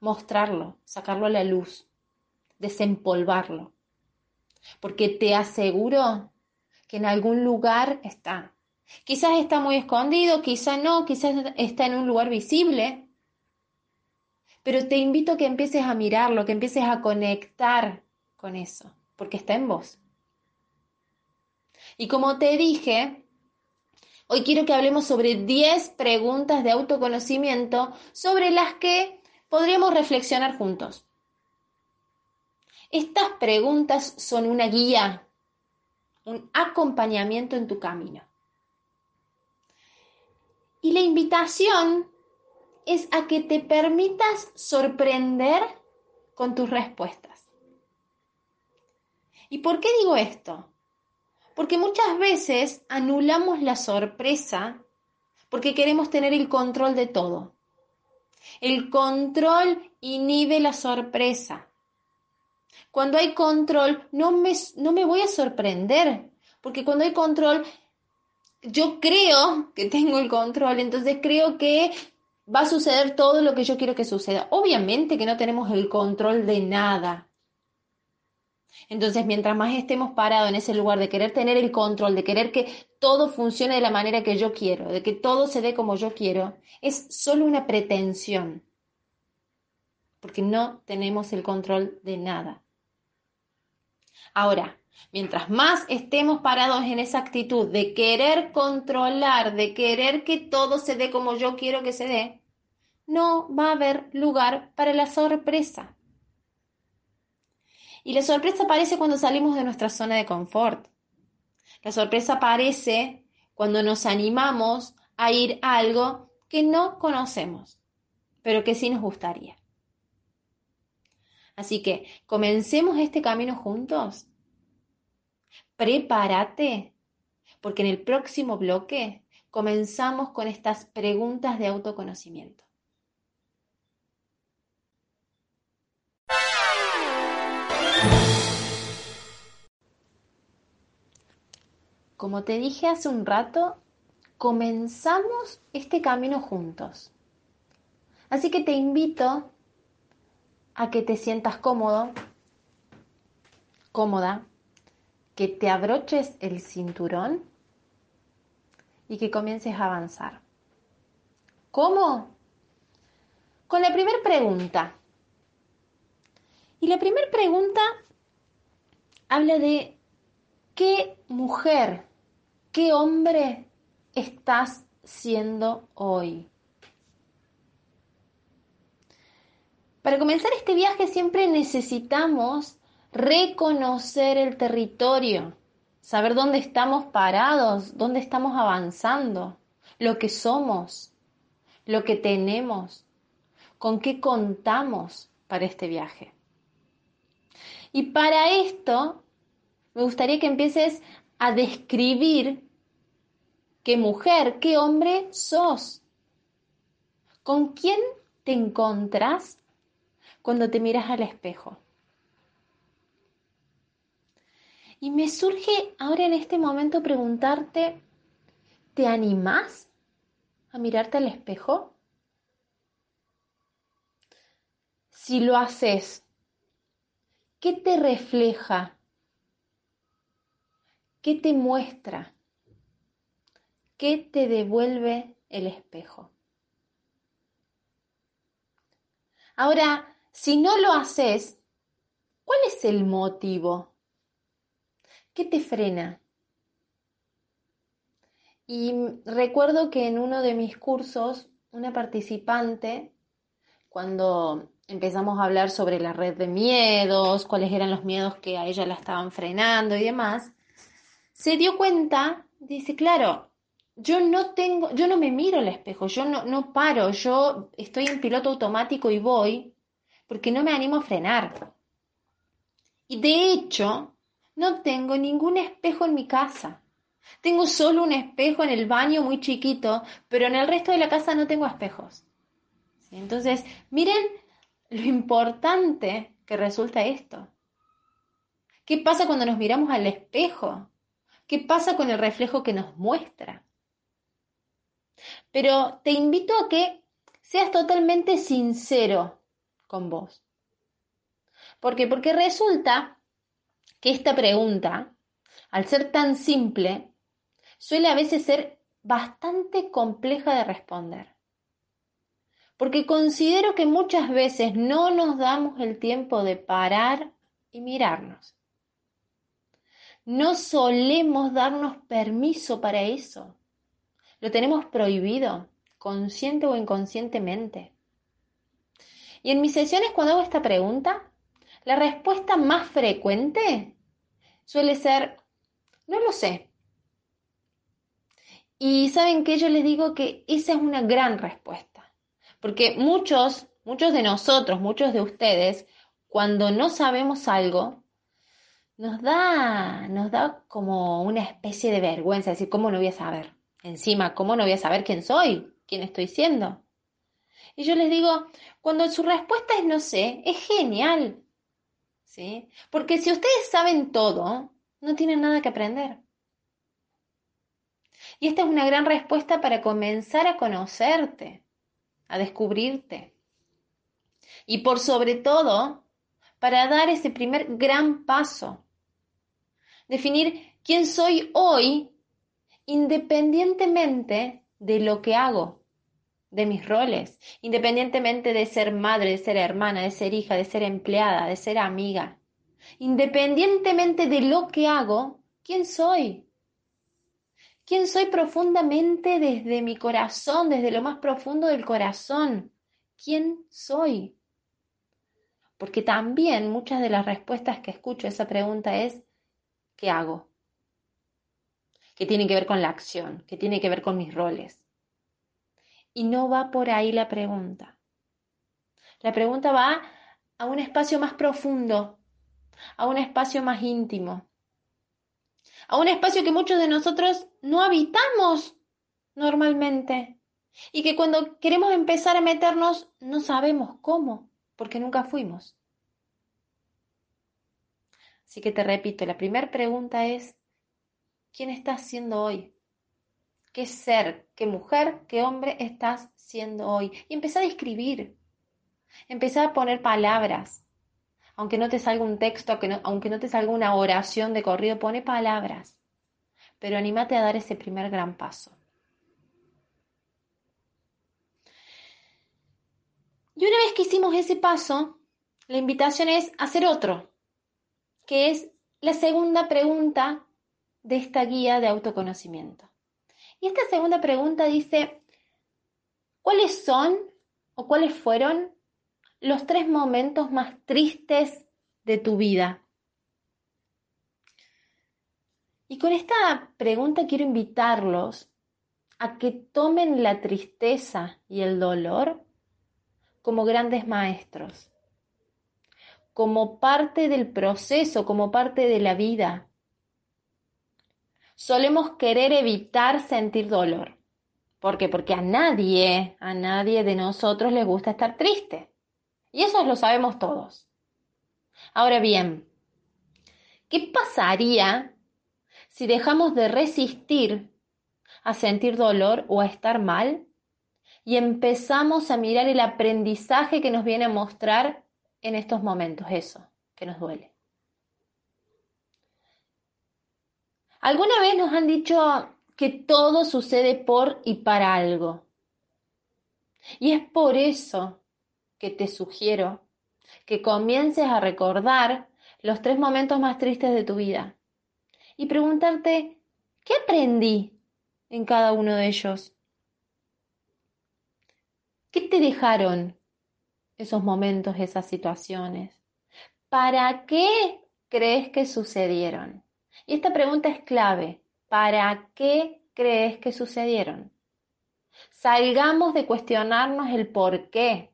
mostrarlo, 0.00 0.78
sacarlo 0.84 1.26
a 1.26 1.30
la 1.30 1.44
luz, 1.44 1.86
desempolvarlo. 2.58 3.72
Porque 4.80 5.08
te 5.08 5.34
aseguro 5.34 6.32
que 6.86 6.98
en 6.98 7.06
algún 7.06 7.44
lugar 7.44 8.00
está. 8.04 8.52
Quizás 9.04 9.38
está 9.38 9.60
muy 9.60 9.76
escondido, 9.76 10.42
quizás 10.42 10.82
no, 10.82 11.04
quizás 11.04 11.52
está 11.56 11.86
en 11.86 11.94
un 11.94 12.06
lugar 12.06 12.28
visible. 12.28 13.08
Pero 14.62 14.86
te 14.88 14.96
invito 14.96 15.32
a 15.32 15.36
que 15.36 15.46
empieces 15.46 15.84
a 15.84 15.94
mirarlo, 15.94 16.44
que 16.44 16.52
empieces 16.52 16.84
a 16.84 17.00
conectar 17.00 18.02
con 18.36 18.56
eso, 18.56 18.90
porque 19.20 19.36
está 19.36 19.52
en 19.52 19.68
vos. 19.68 19.98
Y 21.98 22.08
como 22.08 22.38
te 22.38 22.56
dije, 22.56 23.22
hoy 24.28 24.42
quiero 24.44 24.64
que 24.64 24.72
hablemos 24.72 25.04
sobre 25.04 25.34
10 25.34 25.90
preguntas 25.90 26.64
de 26.64 26.70
autoconocimiento 26.70 27.92
sobre 28.12 28.50
las 28.50 28.76
que 28.76 29.20
podríamos 29.50 29.92
reflexionar 29.92 30.56
juntos. 30.56 31.04
Estas 32.90 33.32
preguntas 33.38 34.14
son 34.16 34.48
una 34.48 34.68
guía, 34.68 35.28
un 36.24 36.48
acompañamiento 36.54 37.56
en 37.56 37.68
tu 37.68 37.78
camino. 37.78 38.26
Y 40.80 40.92
la 40.92 41.00
invitación 41.00 42.10
es 42.86 43.06
a 43.12 43.26
que 43.26 43.40
te 43.40 43.60
permitas 43.60 44.50
sorprender 44.54 45.62
con 46.34 46.54
tus 46.54 46.70
respuestas. 46.70 47.29
¿Y 49.50 49.58
por 49.58 49.80
qué 49.80 49.88
digo 49.98 50.16
esto? 50.16 50.68
Porque 51.54 51.76
muchas 51.76 52.18
veces 52.18 52.82
anulamos 52.88 53.60
la 53.60 53.76
sorpresa 53.76 54.78
porque 55.50 55.74
queremos 55.74 56.08
tener 56.08 56.32
el 56.32 56.48
control 56.48 56.94
de 56.94 57.08
todo. 57.08 57.52
El 58.60 58.88
control 58.88 59.90
inhibe 60.00 60.60
la 60.60 60.72
sorpresa. 60.72 61.66
Cuando 62.90 63.18
hay 63.18 63.34
control, 63.34 64.08
no 64.12 64.32
me, 64.32 64.52
no 64.76 64.92
me 64.92 65.04
voy 65.04 65.20
a 65.20 65.28
sorprender, 65.28 66.30
porque 66.60 66.84
cuando 66.84 67.04
hay 67.04 67.12
control, 67.12 67.64
yo 68.62 69.00
creo 69.00 69.72
que 69.74 69.86
tengo 69.86 70.18
el 70.18 70.28
control, 70.28 70.80
entonces 70.80 71.18
creo 71.20 71.58
que 71.58 71.90
va 72.52 72.60
a 72.60 72.66
suceder 72.66 73.16
todo 73.16 73.42
lo 73.42 73.54
que 73.54 73.64
yo 73.64 73.76
quiero 73.76 73.94
que 73.94 74.04
suceda. 74.04 74.48
Obviamente 74.50 75.18
que 75.18 75.26
no 75.26 75.36
tenemos 75.36 75.70
el 75.70 75.88
control 75.88 76.46
de 76.46 76.60
nada. 76.60 77.26
Entonces, 78.88 79.26
mientras 79.26 79.56
más 79.56 79.74
estemos 79.74 80.12
parados 80.12 80.48
en 80.48 80.56
ese 80.56 80.74
lugar 80.74 80.98
de 80.98 81.08
querer 81.08 81.32
tener 81.32 81.56
el 81.56 81.70
control, 81.70 82.14
de 82.14 82.24
querer 82.24 82.52
que 82.52 82.88
todo 82.98 83.28
funcione 83.28 83.74
de 83.74 83.80
la 83.80 83.90
manera 83.90 84.22
que 84.22 84.36
yo 84.36 84.52
quiero, 84.52 84.90
de 84.90 85.02
que 85.02 85.12
todo 85.12 85.46
se 85.46 85.60
dé 85.60 85.74
como 85.74 85.96
yo 85.96 86.14
quiero, 86.14 86.56
es 86.80 87.06
solo 87.10 87.44
una 87.44 87.66
pretensión, 87.66 88.64
porque 90.20 90.42
no 90.42 90.82
tenemos 90.86 91.32
el 91.32 91.42
control 91.42 92.00
de 92.02 92.16
nada. 92.16 92.62
Ahora, 94.34 94.78
mientras 95.12 95.50
más 95.50 95.84
estemos 95.88 96.40
parados 96.40 96.82
en 96.84 96.98
esa 96.98 97.18
actitud 97.18 97.68
de 97.68 97.94
querer 97.94 98.52
controlar, 98.52 99.54
de 99.54 99.74
querer 99.74 100.24
que 100.24 100.38
todo 100.38 100.78
se 100.78 100.96
dé 100.96 101.10
como 101.10 101.36
yo 101.36 101.56
quiero 101.56 101.82
que 101.82 101.92
se 101.92 102.06
dé, 102.06 102.42
no 103.06 103.52
va 103.54 103.68
a 103.68 103.72
haber 103.72 104.08
lugar 104.12 104.72
para 104.76 104.94
la 104.94 105.06
sorpresa. 105.06 105.96
Y 108.04 108.12
la 108.14 108.22
sorpresa 108.22 108.64
aparece 108.64 108.98
cuando 108.98 109.18
salimos 109.18 109.54
de 109.54 109.64
nuestra 109.64 109.88
zona 109.88 110.16
de 110.16 110.26
confort. 110.26 110.88
La 111.82 111.92
sorpresa 111.92 112.34
aparece 112.34 113.24
cuando 113.54 113.82
nos 113.82 114.06
animamos 114.06 114.94
a 115.16 115.32
ir 115.32 115.58
a 115.62 115.76
algo 115.76 116.30
que 116.48 116.62
no 116.62 116.98
conocemos, 116.98 117.78
pero 118.42 118.64
que 118.64 118.74
sí 118.74 118.90
nos 118.90 119.02
gustaría. 119.02 119.56
Así 121.56 121.82
que 121.82 122.06
comencemos 122.26 122.96
este 122.98 123.20
camino 123.20 123.54
juntos. 123.54 124.26
Prepárate, 125.76 126.94
porque 127.60 127.82
en 127.82 127.88
el 127.88 128.02
próximo 128.02 128.56
bloque 128.56 129.24
comenzamos 129.50 130.30
con 130.30 130.48
estas 130.48 130.86
preguntas 130.86 131.58
de 131.58 131.66
autoconocimiento. 131.66 132.64
Como 142.20 142.44
te 142.44 142.58
dije 142.58 142.86
hace 142.86 143.08
un 143.08 143.24
rato, 143.24 143.78
comenzamos 144.36 145.62
este 145.72 146.02
camino 146.02 146.38
juntos. 146.38 147.12
Así 148.28 148.50
que 148.50 148.60
te 148.60 148.72
invito 148.72 149.50
a 150.74 150.90
que 150.90 151.00
te 151.00 151.16
sientas 151.16 151.56
cómodo, 151.56 152.10
cómoda, 153.90 154.44
que 155.34 155.48
te 155.48 155.70
abroches 155.70 156.36
el 156.40 156.60
cinturón 156.60 157.42
y 159.08 159.16
que 159.16 159.30
comiences 159.30 159.74
a 159.76 159.86
avanzar. 159.86 160.42
¿Cómo? 161.70 162.28
Con 163.66 163.80
la 163.80 163.94
primera 163.94 164.18
pregunta. 164.22 164.92
Y 166.80 166.86
la 166.86 166.98
primera 166.98 167.30
pregunta 167.30 167.80
habla 169.30 169.58
de 169.58 169.96
qué 170.74 171.16
mujer, 171.28 172.09
qué 172.72 172.92
hombre 172.92 173.68
estás 174.14 174.84
siendo 175.02 175.88
hoy. 175.94 176.48
Para 180.02 180.18
comenzar 180.18 180.50
este 180.56 180.74
viaje 180.74 181.08
siempre 181.08 181.46
necesitamos 181.46 182.78
reconocer 183.12 184.38
el 184.38 184.56
territorio, 184.56 185.56
saber 186.00 186.34
dónde 186.34 186.58
estamos 186.58 187.06
parados, 187.06 187.96
dónde 187.98 188.20
estamos 188.20 188.56
avanzando, 188.56 189.58
lo 189.98 190.18
que 190.18 190.28
somos, 190.28 191.12
lo 191.84 192.04
que 192.04 192.16
tenemos, 192.16 193.04
con 193.78 194.00
qué 194.00 194.20
contamos 194.20 195.30
para 195.48 195.66
este 195.66 195.88
viaje. 195.88 196.32
Y 197.92 198.04
para 198.12 198.52
esto 198.52 199.24
me 199.94 200.02
gustaría 200.02 200.38
que 200.38 200.46
empieces 200.46 201.02
a 201.40 201.52
describir 201.52 202.62
qué 203.82 203.96
mujer, 203.96 204.60
qué 204.60 204.76
hombre 204.76 205.32
sos. 205.32 206.02
¿Con 207.42 207.72
quién 207.72 207.98
te 208.44 208.52
encontrás 208.52 209.58
cuando 210.42 210.70
te 210.70 210.80
miras 210.80 211.08
al 211.08 211.22
espejo? 211.22 211.78
Y 215.00 215.10
me 215.10 215.28
surge 215.28 215.94
ahora 215.98 216.26
en 216.26 216.34
este 216.34 216.58
momento 216.58 217.02
preguntarte, 217.02 218.02
¿te 218.92 219.06
animás 219.06 219.88
a 220.72 220.78
mirarte 220.78 221.16
al 221.16 221.26
espejo? 221.26 221.94
Si 225.08 225.40
lo 225.40 225.56
haces, 225.56 226.22
¿qué 227.60 227.72
te 227.72 227.96
refleja? 227.96 228.99
¿Qué 231.22 231.34
te 231.34 231.52
muestra? 231.52 232.34
¿Qué 233.98 234.16
te 234.16 234.48
devuelve 234.48 235.36
el 235.50 235.66
espejo? 235.66 236.30
Ahora, 239.56 240.16
si 240.32 240.56
no 240.56 240.78
lo 240.78 240.92
haces, 240.92 241.58
¿cuál 242.44 242.60
es 242.66 242.82
el 242.86 243.04
motivo? 243.04 243.92
¿Qué 245.34 245.44
te 245.44 245.60
frena? 245.60 246.18
Y 248.66 248.94
recuerdo 249.26 249.90
que 249.90 250.06
en 250.06 250.18
uno 250.18 250.40
de 250.40 250.54
mis 250.54 250.78
cursos, 250.78 251.50
una 251.70 251.92
participante, 251.92 253.12
cuando 253.90 254.70
empezamos 254.86 255.38
a 255.38 255.44
hablar 255.44 255.70
sobre 255.70 256.00
la 256.00 256.14
red 256.14 256.38
de 256.38 256.46
miedos, 256.46 257.44
cuáles 257.44 257.72
eran 257.72 257.90
los 257.90 258.04
miedos 258.04 258.36
que 258.36 258.56
a 258.56 258.66
ella 258.66 258.86
la 258.86 258.94
estaban 258.94 259.32
frenando 259.32 259.94
y 259.96 260.04
demás, 260.04 260.52
se 261.40 261.56
dio 261.56 261.78
cuenta, 261.78 262.44
dice, 262.58 262.94
claro, 262.94 263.50
yo 263.96 264.20
no 264.20 264.52
tengo, 264.52 264.94
yo 264.94 265.06
no 265.06 265.16
me 265.16 265.30
miro 265.30 265.60
al 265.60 265.68
espejo, 265.68 266.06
yo 266.06 266.26
no, 266.26 266.44
no 266.44 266.70
paro, 266.74 267.12
yo 267.12 267.70
estoy 267.78 268.08
en 268.08 268.20
piloto 268.20 268.50
automático 268.50 269.10
y 269.10 269.18
voy 269.20 269.72
porque 270.26 270.52
no 270.52 270.62
me 270.62 270.72
animo 270.72 270.96
a 270.96 271.02
frenar. 271.02 271.72
Y 273.08 273.22
de 273.22 273.52
hecho, 273.52 274.14
no 274.54 274.82
tengo 274.82 275.16
ningún 275.16 275.56
espejo 275.56 276.04
en 276.04 276.12
mi 276.12 276.26
casa. 276.26 276.82
Tengo 277.40 277.66
solo 277.66 278.02
un 278.02 278.12
espejo 278.12 278.62
en 278.62 278.68
el 278.68 278.84
baño 278.84 279.22
muy 279.22 279.40
chiquito, 279.40 280.02
pero 280.28 280.46
en 280.46 280.56
el 280.56 280.68
resto 280.68 280.92
de 280.92 280.98
la 280.98 281.08
casa 281.08 281.34
no 281.34 281.46
tengo 281.46 281.64
espejos. 281.66 282.22
Entonces, 283.10 283.64
miren 283.88 284.26
lo 284.90 285.00
importante 285.00 286.36
que 286.44 286.58
resulta 286.58 287.02
esto. 287.02 287.48
¿Qué 288.84 288.98
pasa 288.98 289.26
cuando 289.26 289.46
nos 289.46 289.56
miramos 289.56 289.88
al 289.88 290.06
espejo? 290.06 290.89
¿Qué 291.50 291.58
pasa 291.58 291.96
con 291.96 292.08
el 292.10 292.18
reflejo 292.20 292.62
que 292.62 292.72
nos 292.72 292.96
muestra? 292.96 293.64
Pero 295.50 296.00
te 296.04 296.12
invito 296.12 296.54
a 296.56 296.68
que 296.68 297.02
seas 297.40 297.72
totalmente 297.72 298.38
sincero 298.38 299.42
con 299.88 300.10
vos. 300.10 300.44
¿Por 301.80 301.96
qué? 301.96 302.06
Porque 302.06 302.32
resulta 302.32 303.18
que 303.98 304.12
esta 304.12 304.36
pregunta, 304.36 305.12
al 305.72 305.86
ser 305.86 306.12
tan 306.12 306.36
simple, 306.36 307.12
suele 307.78 308.06
a 308.06 308.14
veces 308.14 308.44
ser 308.44 308.78
bastante 309.02 309.90
compleja 309.90 310.54
de 310.54 310.62
responder. 310.62 311.34
Porque 312.76 313.06
considero 313.06 313.74
que 313.74 313.86
muchas 313.86 314.30
veces 314.30 314.76
no 314.76 315.10
nos 315.10 315.36
damos 315.36 315.80
el 315.80 315.98
tiempo 315.98 316.44
de 316.44 316.54
parar 316.54 317.32
y 317.72 317.80
mirarnos. 317.80 318.54
No 320.30 320.54
solemos 320.54 321.52
darnos 321.52 321.96
permiso 322.06 322.80
para 322.80 323.02
eso. 323.02 323.56
Lo 324.38 324.52
tenemos 324.52 324.84
prohibido, 324.84 325.66
consciente 325.98 326.66
o 326.66 326.76
inconscientemente. 326.76 327.92
Y 329.42 329.50
en 329.50 329.60
mis 329.60 329.72
sesiones 329.72 330.12
cuando 330.12 330.34
hago 330.34 330.42
esta 330.42 330.62
pregunta, 330.62 331.28
la 331.84 331.96
respuesta 331.96 332.56
más 332.56 332.86
frecuente 332.90 333.96
suele 334.64 334.94
ser, 334.94 335.36
no 336.06 336.20
lo 336.20 336.30
sé. 336.30 336.70
Y 338.78 339.08
saben 339.08 339.42
que 339.42 339.58
yo 339.58 339.68
les 339.68 339.82
digo 339.82 340.14
que 340.14 340.44
esa 340.46 340.74
es 340.74 340.78
una 340.78 341.02
gran 341.02 341.38
respuesta, 341.38 342.08
porque 342.60 342.94
muchos, 342.96 343.66
muchos 343.82 344.12
de 344.12 344.22
nosotros, 344.22 344.80
muchos 344.80 345.12
de 345.12 345.22
ustedes, 345.22 345.88
cuando 346.28 346.70
no 346.70 346.88
sabemos 346.88 347.48
algo, 347.48 348.04
nos 349.00 349.22
da, 349.22 350.08
nos 350.08 350.30
da 350.30 350.62
como 350.68 351.22
una 351.22 351.42
especie 351.42 351.90
de 351.90 352.02
vergüenza, 352.02 352.50
decir, 352.50 352.68
¿cómo 352.68 352.90
no 352.90 352.98
voy 352.98 353.06
a 353.06 353.12
saber? 353.12 353.54
Encima, 353.82 354.34
¿cómo 354.34 354.56
no 354.56 354.64
voy 354.64 354.72
a 354.72 354.76
saber 354.76 355.04
quién 355.04 355.22
soy? 355.22 355.74
¿Quién 355.86 356.02
estoy 356.02 356.28
siendo? 356.28 356.82
Y 357.76 357.84
yo 357.84 357.94
les 357.94 358.10
digo, 358.10 358.48
cuando 358.82 359.08
su 359.08 359.22
respuesta 359.22 359.72
es 359.78 359.86
no 359.86 360.00
sé, 360.00 360.42
es 360.44 360.58
genial. 360.66 361.42
¿sí? 362.24 362.68
Porque 362.90 363.16
si 363.16 363.32
ustedes 363.32 363.70
saben 363.70 364.12
todo, 364.12 364.70
no 365.00 365.14
tienen 365.14 365.40
nada 365.40 365.62
que 365.62 365.70
aprender. 365.70 366.18
Y 368.38 368.48
esta 368.48 368.62
es 368.62 368.68
una 368.68 368.84
gran 368.84 369.06
respuesta 369.06 369.62
para 369.62 369.80
comenzar 369.80 370.46
a 370.46 370.58
conocerte, 370.58 371.64
a 372.28 372.36
descubrirte. 372.36 373.34
Y 374.66 374.78
por 374.78 374.98
sobre 374.98 375.36
todo, 375.36 376.04
para 376.58 376.86
dar 376.86 377.08
ese 377.08 377.30
primer 377.30 377.78
gran 377.78 378.26
paso. 378.26 378.84
Definir 380.10 380.74
quién 380.82 381.06
soy 381.06 381.50
hoy 381.54 382.10
independientemente 382.84 384.64
de 384.80 384.98
lo 384.98 385.22
que 385.22 385.36
hago, 385.36 385.84
de 386.50 386.66
mis 386.66 386.84
roles, 386.84 387.38
independientemente 387.60 388.52
de 388.52 388.66
ser 388.66 388.92
madre, 388.92 389.30
de 389.30 389.38
ser 389.38 389.56
hermana, 389.56 390.02
de 390.02 390.10
ser 390.10 390.34
hija, 390.34 390.56
de 390.56 390.64
ser 390.64 390.82
empleada, 390.82 391.46
de 391.46 391.54
ser 391.54 391.78
amiga. 391.78 392.40
Independientemente 392.98 394.26
de 394.26 394.40
lo 394.40 394.66
que 394.66 394.88
hago, 394.88 395.44
¿quién 395.62 395.86
soy? 395.86 396.44
¿Quién 397.84 398.08
soy 398.08 398.26
profundamente 398.26 399.38
desde 399.38 399.80
mi 399.80 399.94
corazón, 399.94 400.70
desde 400.70 400.90
lo 400.90 401.02
más 401.02 401.18
profundo 401.18 401.68
del 401.68 401.84
corazón? 401.84 402.72
¿Quién 403.24 403.64
soy? 403.68 404.36
Porque 405.78 406.02
también 406.02 406.68
muchas 406.68 407.00
de 407.00 407.10
las 407.10 407.24
respuestas 407.24 407.78
que 407.78 407.92
escucho 407.92 408.26
a 408.26 408.30
esa 408.30 408.48
pregunta 408.48 408.96
es, 408.96 409.22
¿qué 410.00 410.08
hago? 410.08 410.48
Que 412.14 412.24
tiene 412.24 412.46
que 412.48 412.54
ver 412.54 412.66
con 412.66 412.80
la 412.80 412.88
acción, 412.88 413.44
que 413.46 413.58
tiene 413.58 413.80
que 413.82 413.90
ver 413.90 414.00
con 414.00 414.16
mis 414.16 414.34
roles. 414.34 414.82
Y 416.14 416.24
no 416.24 416.48
va 416.48 416.70
por 416.70 416.88
ahí 416.88 417.12
la 417.12 417.28
pregunta. 417.28 417.98
La 419.20 419.32
pregunta 419.32 419.72
va 419.72 420.00
a 420.56 420.64
un 420.64 420.78
espacio 420.78 421.18
más 421.20 421.34
profundo, 421.34 422.18
a 422.96 423.06
un 423.06 423.18
espacio 423.18 423.62
más 423.62 423.82
íntimo, 423.82 424.48
a 425.86 425.98
un 425.98 426.08
espacio 426.08 426.42
que 426.42 426.52
muchos 426.52 426.78
de 426.78 426.88
nosotros 426.88 427.46
no 427.60 427.82
habitamos 427.82 428.74
normalmente 429.34 430.40
y 430.92 431.02
que 431.02 431.14
cuando 431.14 431.58
queremos 431.58 431.92
empezar 431.92 432.38
a 432.38 432.40
meternos 432.40 433.10
no 433.20 433.40
sabemos 433.40 433.98
cómo, 434.00 434.50
porque 434.76 434.98
nunca 434.98 435.24
fuimos. 435.24 435.76
Así 438.50 438.60
que 438.60 438.72
te 438.72 438.82
repito, 438.82 439.24
la 439.26 439.38
primera 439.38 439.70
pregunta 439.70 440.26
es, 440.26 440.56
quién 441.52 441.70
estás 441.70 442.02
siendo 442.02 442.42
hoy. 442.42 442.74
¿Qué 443.72 443.86
ser, 443.86 444.48
qué 444.56 444.66
mujer, 444.66 445.20
qué 445.28 445.44
hombre 445.44 445.76
estás 445.78 446.28
siendo 446.34 446.88
hoy? 446.88 447.12
Y 447.28 447.34
empezá 447.34 447.60
a 447.60 447.64
escribir. 447.64 448.36
Empezá 449.28 449.66
a 449.66 449.72
poner 449.72 450.02
palabras. 450.02 450.84
Aunque 451.54 451.78
no 451.78 451.88
te 451.88 452.00
salga 452.00 452.24
un 452.24 452.40
texto, 452.40 452.76
aunque 453.04 453.30
no, 453.30 453.38
te 453.38 453.46
salga 453.46 453.70
una 453.70 453.94
oración 453.94 454.52
de 454.52 454.64
corrido, 454.64 454.98
pone 454.98 455.22
palabras. 455.22 455.96
Pero 456.80 456.96
anímate 456.96 457.36
a 457.36 457.42
dar 457.42 457.54
ese 457.54 457.76
primer 457.76 458.10
gran 458.10 458.36
paso. 458.36 458.76
Y 463.54 463.64
una 463.64 463.76
vez 463.84 463.92
que 463.94 464.02
hicimos 464.02 464.34
ese 464.34 464.56
paso, 464.56 465.20
la 465.68 465.78
invitación 465.78 466.28
es 466.28 466.50
hacer 466.58 466.84
otro, 466.84 467.30
que 468.30 468.52
es 468.52 468.70
la 469.00 469.12
segunda 469.12 469.66
pregunta 469.68 470.46
de 471.02 471.16
esta 471.16 471.44
guía 471.44 471.80
de 471.80 471.88
autoconocimiento. 471.88 472.88
Y 473.60 473.66
esta 473.66 473.80
segunda 473.90 474.20
pregunta 474.20 474.66
dice, 474.66 475.20
¿cuáles 476.40 476.84
son 476.84 477.18
o 477.74 477.88
cuáles 477.88 478.14
fueron 478.14 478.72
los 479.40 479.66
tres 479.66 479.88
momentos 479.88 480.52
más 480.52 480.76
tristes 480.84 481.66
de 482.04 482.18
tu 482.18 482.36
vida? 482.36 482.86
Y 485.88 485.98
con 485.98 486.12
esta 486.12 486.72
pregunta 486.76 487.26
quiero 487.26 487.42
invitarlos 487.42 488.48
a 489.18 489.38
que 489.38 489.50
tomen 489.50 490.22
la 490.22 490.40
tristeza 490.40 491.40
y 491.48 491.62
el 491.62 491.80
dolor 491.80 492.44
como 493.42 493.64
grandes 493.64 494.06
maestros, 494.06 494.89
como 496.32 496.78
parte 496.80 497.28
del 497.28 497.50
proceso, 497.50 498.24
como 498.24 498.50
parte 498.50 498.86
de 498.86 499.00
la 499.00 499.14
vida. 499.14 499.68
Solemos 501.54 502.16
querer 502.16 502.52
evitar 502.52 503.20
sentir 503.20 503.68
dolor. 503.68 504.16
¿Por 504.78 504.96
qué? 504.96 505.08
Porque 505.08 505.34
a 505.34 505.42
nadie, 505.42 506.36
a 506.40 506.54
nadie 506.54 507.04
de 507.04 507.14
nosotros 507.14 507.72
les 507.72 507.84
gusta 507.84 508.12
estar 508.12 508.36
triste. 508.36 508.90
Y 509.52 509.62
eso 509.62 509.84
lo 509.84 509.96
sabemos 509.96 510.38
todos. 510.38 510.88
Ahora 511.92 512.20
bien, 512.20 512.66
¿qué 513.88 514.10
pasaría 514.12 515.14
si 515.88 516.06
dejamos 516.06 516.54
de 516.54 516.68
resistir 516.68 517.70
a 518.42 518.54
sentir 518.54 518.96
dolor 518.96 519.44
o 519.48 519.60
a 519.60 519.66
estar 519.66 520.00
mal 520.00 520.46
y 521.24 521.36
empezamos 521.36 522.30
a 522.30 522.36
mirar 522.36 522.68
el 522.68 522.80
aprendizaje 522.80 523.80
que 523.80 523.90
nos 523.90 524.04
viene 524.04 524.24
a 524.24 524.30
mostrar 524.30 525.04
en 525.42 525.54
estos 525.54 525.82
momentos, 525.82 526.26
eso 526.30 526.60
que 526.94 527.06
nos 527.06 527.18
duele. 527.18 527.50
¿Alguna 531.00 531.40
vez 531.40 531.56
nos 531.56 531.72
han 531.72 531.86
dicho 531.86 532.50
que 532.76 532.90
todo 532.90 533.44
sucede 533.44 533.94
por 533.94 534.40
y 534.44 534.56
para 534.56 534.94
algo? 534.94 535.44
Y 536.98 537.12
es 537.12 537.26
por 537.30 537.56
eso 537.56 538.20
que 538.78 538.90
te 538.90 539.08
sugiero 539.08 539.80
que 540.44 540.62
comiences 540.62 541.26
a 541.26 541.40
recordar 541.40 542.28
los 542.62 542.82
tres 542.82 542.98
momentos 542.98 543.40
más 543.40 543.58
tristes 543.58 543.94
de 543.94 544.04
tu 544.04 544.16
vida 544.16 544.54
y 545.36 545.46
preguntarte, 545.46 546.38
¿qué 546.84 546.94
aprendí 547.02 547.78
en 548.28 548.44
cada 548.44 548.72
uno 548.72 548.94
de 548.94 549.06
ellos? 549.06 549.54
¿Qué 552.10 552.22
te 552.22 552.40
dejaron 552.40 553.16
esos 554.00 554.22
momentos, 554.22 554.76
esas 554.78 555.06
situaciones? 555.06 556.00
¿Para 556.68 557.26
qué 557.26 557.80
crees 558.08 558.50
que 558.50 558.66
sucedieron? 558.66 559.64
Y 560.06 560.14
esta 560.14 560.32
pregunta 560.32 560.68
es 560.68 560.80
clave. 560.84 561.42
¿Para 561.68 562.28
qué 562.34 562.82
crees 562.94 563.38
que 563.38 563.52
sucedieron? 563.52 564.32
Salgamos 565.32 566.14
de 566.14 566.26
cuestionarnos 566.26 567.10
el 567.10 567.28
por 567.28 567.70
qué. 567.70 568.10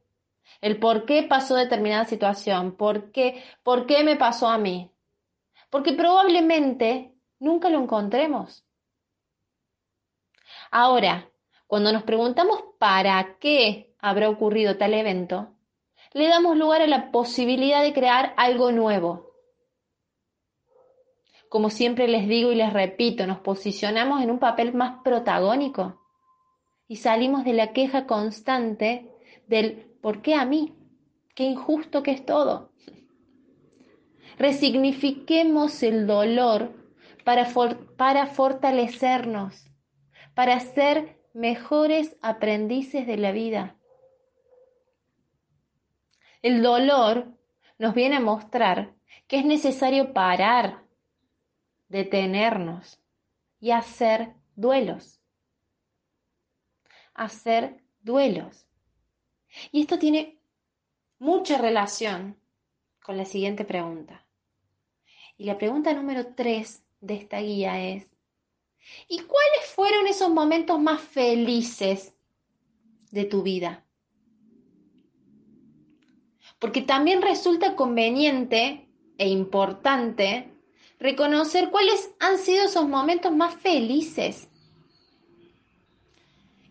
El 0.61 0.79
por 0.79 1.07
qué 1.07 1.23
pasó 1.23 1.57
determinada 1.57 2.05
situación. 2.05 2.77
¿Por 2.77 3.11
qué, 3.13 3.43
¿Por 3.63 3.87
qué 3.87 4.05
me 4.05 4.17
pasó 4.17 4.49
a 4.49 4.59
mí? 4.59 4.91
Porque 5.71 5.93
probablemente 5.93 7.15
nunca 7.39 7.69
lo 7.69 7.83
encontremos. 7.83 8.65
Ahora, 10.71 11.31
cuando 11.67 11.93
nos 11.93 12.05
preguntamos 12.05 12.63
para 12.79 13.39
qué 13.39 13.95
habrá 13.99 14.29
ocurrido 14.29 14.77
tal 14.77 14.95
evento, 14.95 15.56
le 16.17 16.29
damos 16.29 16.57
lugar 16.57 16.81
a 16.81 16.87
la 16.87 17.11
posibilidad 17.11 17.83
de 17.83 17.93
crear 17.93 18.33
algo 18.39 18.73
nuevo. 18.73 19.35
Como 21.51 21.69
siempre 21.69 22.09
les 22.09 22.27
digo 22.27 22.53
y 22.53 22.55
les 22.55 22.73
repito, 22.73 23.27
nos 23.27 23.41
posicionamos 23.41 24.23
en 24.23 24.31
un 24.31 24.39
papel 24.39 24.73
más 24.73 25.03
protagónico 25.05 26.01
y 26.89 26.97
salimos 26.97 27.45
de 27.45 27.53
la 27.53 27.75
queja 27.75 28.07
constante 28.07 29.13
del 29.47 29.95
¿por 30.01 30.23
qué 30.23 30.35
a 30.35 30.47
mí? 30.47 30.75
Qué 31.35 31.45
injusto 31.45 32.03
que 32.03 32.13
es 32.13 32.25
todo. 32.25 32.73
Resignifiquemos 34.39 35.83
el 35.83 36.07
dolor 36.07 36.73
para, 37.25 37.47
para 37.99 38.27
fortalecernos, 38.29 39.67
para 40.35 40.61
ser 40.61 41.19
mejores 41.35 42.17
aprendices 42.23 43.07
de 43.07 43.19
la 43.19 43.33
vida. 43.33 43.77
El 46.47 46.63
dolor 46.63 47.27
nos 47.77 47.93
viene 47.93 48.15
a 48.15 48.21
mostrar 48.21 48.95
que 49.27 49.41
es 49.41 49.45
necesario 49.45 50.13
parar, 50.13 50.85
detenernos 51.89 53.01
y 53.59 53.73
hacer 53.73 54.33
duelos. 54.55 55.21
Hacer 57.15 57.83
duelos. 58.01 58.65
Y 59.73 59.81
esto 59.81 59.99
tiene 59.99 60.39
mucha 61.19 61.59
relación 61.59 62.41
con 63.03 63.17
la 63.17 63.25
siguiente 63.25 63.65
pregunta. 63.65 64.25
Y 65.37 65.47
la 65.47 65.59
pregunta 65.59 65.93
número 65.95 66.33
tres 66.37 66.85
de 67.01 67.15
esta 67.17 67.41
guía 67.41 67.83
es, 67.83 68.07
¿Y 69.09 69.19
cuáles 69.23 69.67
fueron 69.75 70.07
esos 70.07 70.31
momentos 70.31 70.79
más 70.79 71.01
felices 71.01 72.15
de 73.11 73.25
tu 73.25 73.43
vida? 73.43 73.86
Porque 76.59 76.83
también 76.83 77.23
resulta 77.23 77.77
conveniente 77.77 78.89
e 79.19 79.29
importante 79.29 80.53
reconocer 80.99 81.71
cuáles 81.71 82.15
han 82.21 82.39
sido 82.39 82.65
esos 82.65 82.89
momentos 82.89 83.35
más 83.35 83.55
felices. 83.57 84.49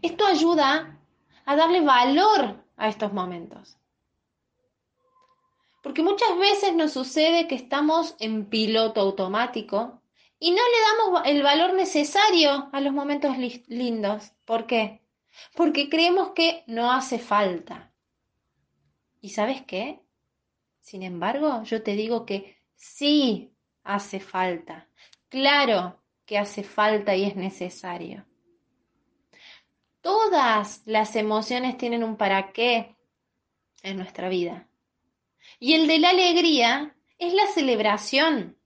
Esto 0.01 0.25
ayuda 0.25 0.99
a 1.45 1.55
darle 1.55 1.81
valor 1.81 2.63
a 2.77 2.89
estos 2.89 3.13
momentos. 3.13 3.77
Porque 5.81 6.01
muchas 6.01 6.37
veces 6.39 6.75
nos 6.75 6.93
sucede 6.93 7.47
que 7.47 7.55
estamos 7.55 8.15
en 8.19 8.45
piloto 8.49 9.01
automático 9.01 10.01
y 10.39 10.51
no 10.51 10.57
le 10.57 11.07
damos 11.09 11.21
el 11.25 11.43
valor 11.43 11.73
necesario 11.73 12.69
a 12.71 12.81
los 12.81 12.91
momentos 12.91 13.37
lindos. 13.67 14.31
¿Por 14.45 14.65
qué? 14.65 15.03
Porque 15.55 15.89
creemos 15.89 16.31
que 16.31 16.63
no 16.67 16.91
hace 16.91 17.19
falta. 17.19 17.93
¿Y 19.25 19.29
sabes 19.29 19.63
qué? 19.63 19.99
Sin 20.81 21.01
embargo, 21.01 21.63
yo 21.63 21.81
te 21.81 21.95
digo 21.95 22.27
que 22.27 22.59
sí 22.75 23.55
hace 23.83 24.19
falta. 24.19 24.87
Claro 25.29 25.99
que 26.27 26.37
hace 26.37 26.61
falta 26.61 27.15
y 27.15 27.25
es 27.25 27.35
necesario. 27.35 28.23
Todas 30.01 30.83
las 30.85 31.15
emociones 31.15 31.75
tienen 31.75 32.03
un 32.03 32.17
para 32.17 32.51
qué 32.51 32.95
en 33.81 33.97
nuestra 33.97 34.29
vida. 34.29 34.69
Y 35.57 35.73
el 35.73 35.87
de 35.87 35.97
la 35.97 36.11
alegría 36.11 36.95
es 37.17 37.33
la 37.33 37.47
celebración. 37.47 38.59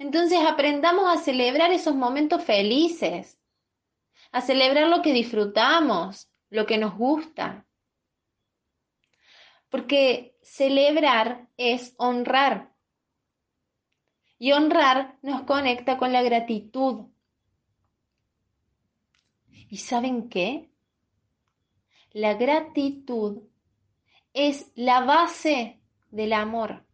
Entonces 0.00 0.40
aprendamos 0.44 1.16
a 1.16 1.22
celebrar 1.22 1.70
esos 1.70 1.94
momentos 1.94 2.42
felices, 2.42 3.38
a 4.32 4.40
celebrar 4.40 4.88
lo 4.88 5.00
que 5.00 5.12
disfrutamos, 5.12 6.28
lo 6.50 6.66
que 6.66 6.76
nos 6.76 6.96
gusta. 6.96 7.65
Porque 9.68 10.36
celebrar 10.42 11.48
es 11.56 11.94
honrar. 11.98 12.74
Y 14.38 14.52
honrar 14.52 15.18
nos 15.22 15.42
conecta 15.42 15.96
con 15.96 16.12
la 16.12 16.22
gratitud. 16.22 17.06
¿Y 19.68 19.78
saben 19.78 20.28
qué? 20.28 20.70
La 22.12 22.34
gratitud 22.34 23.42
es 24.32 24.70
la 24.74 25.00
base 25.00 25.80
del 26.10 26.32
amor. 26.32 26.84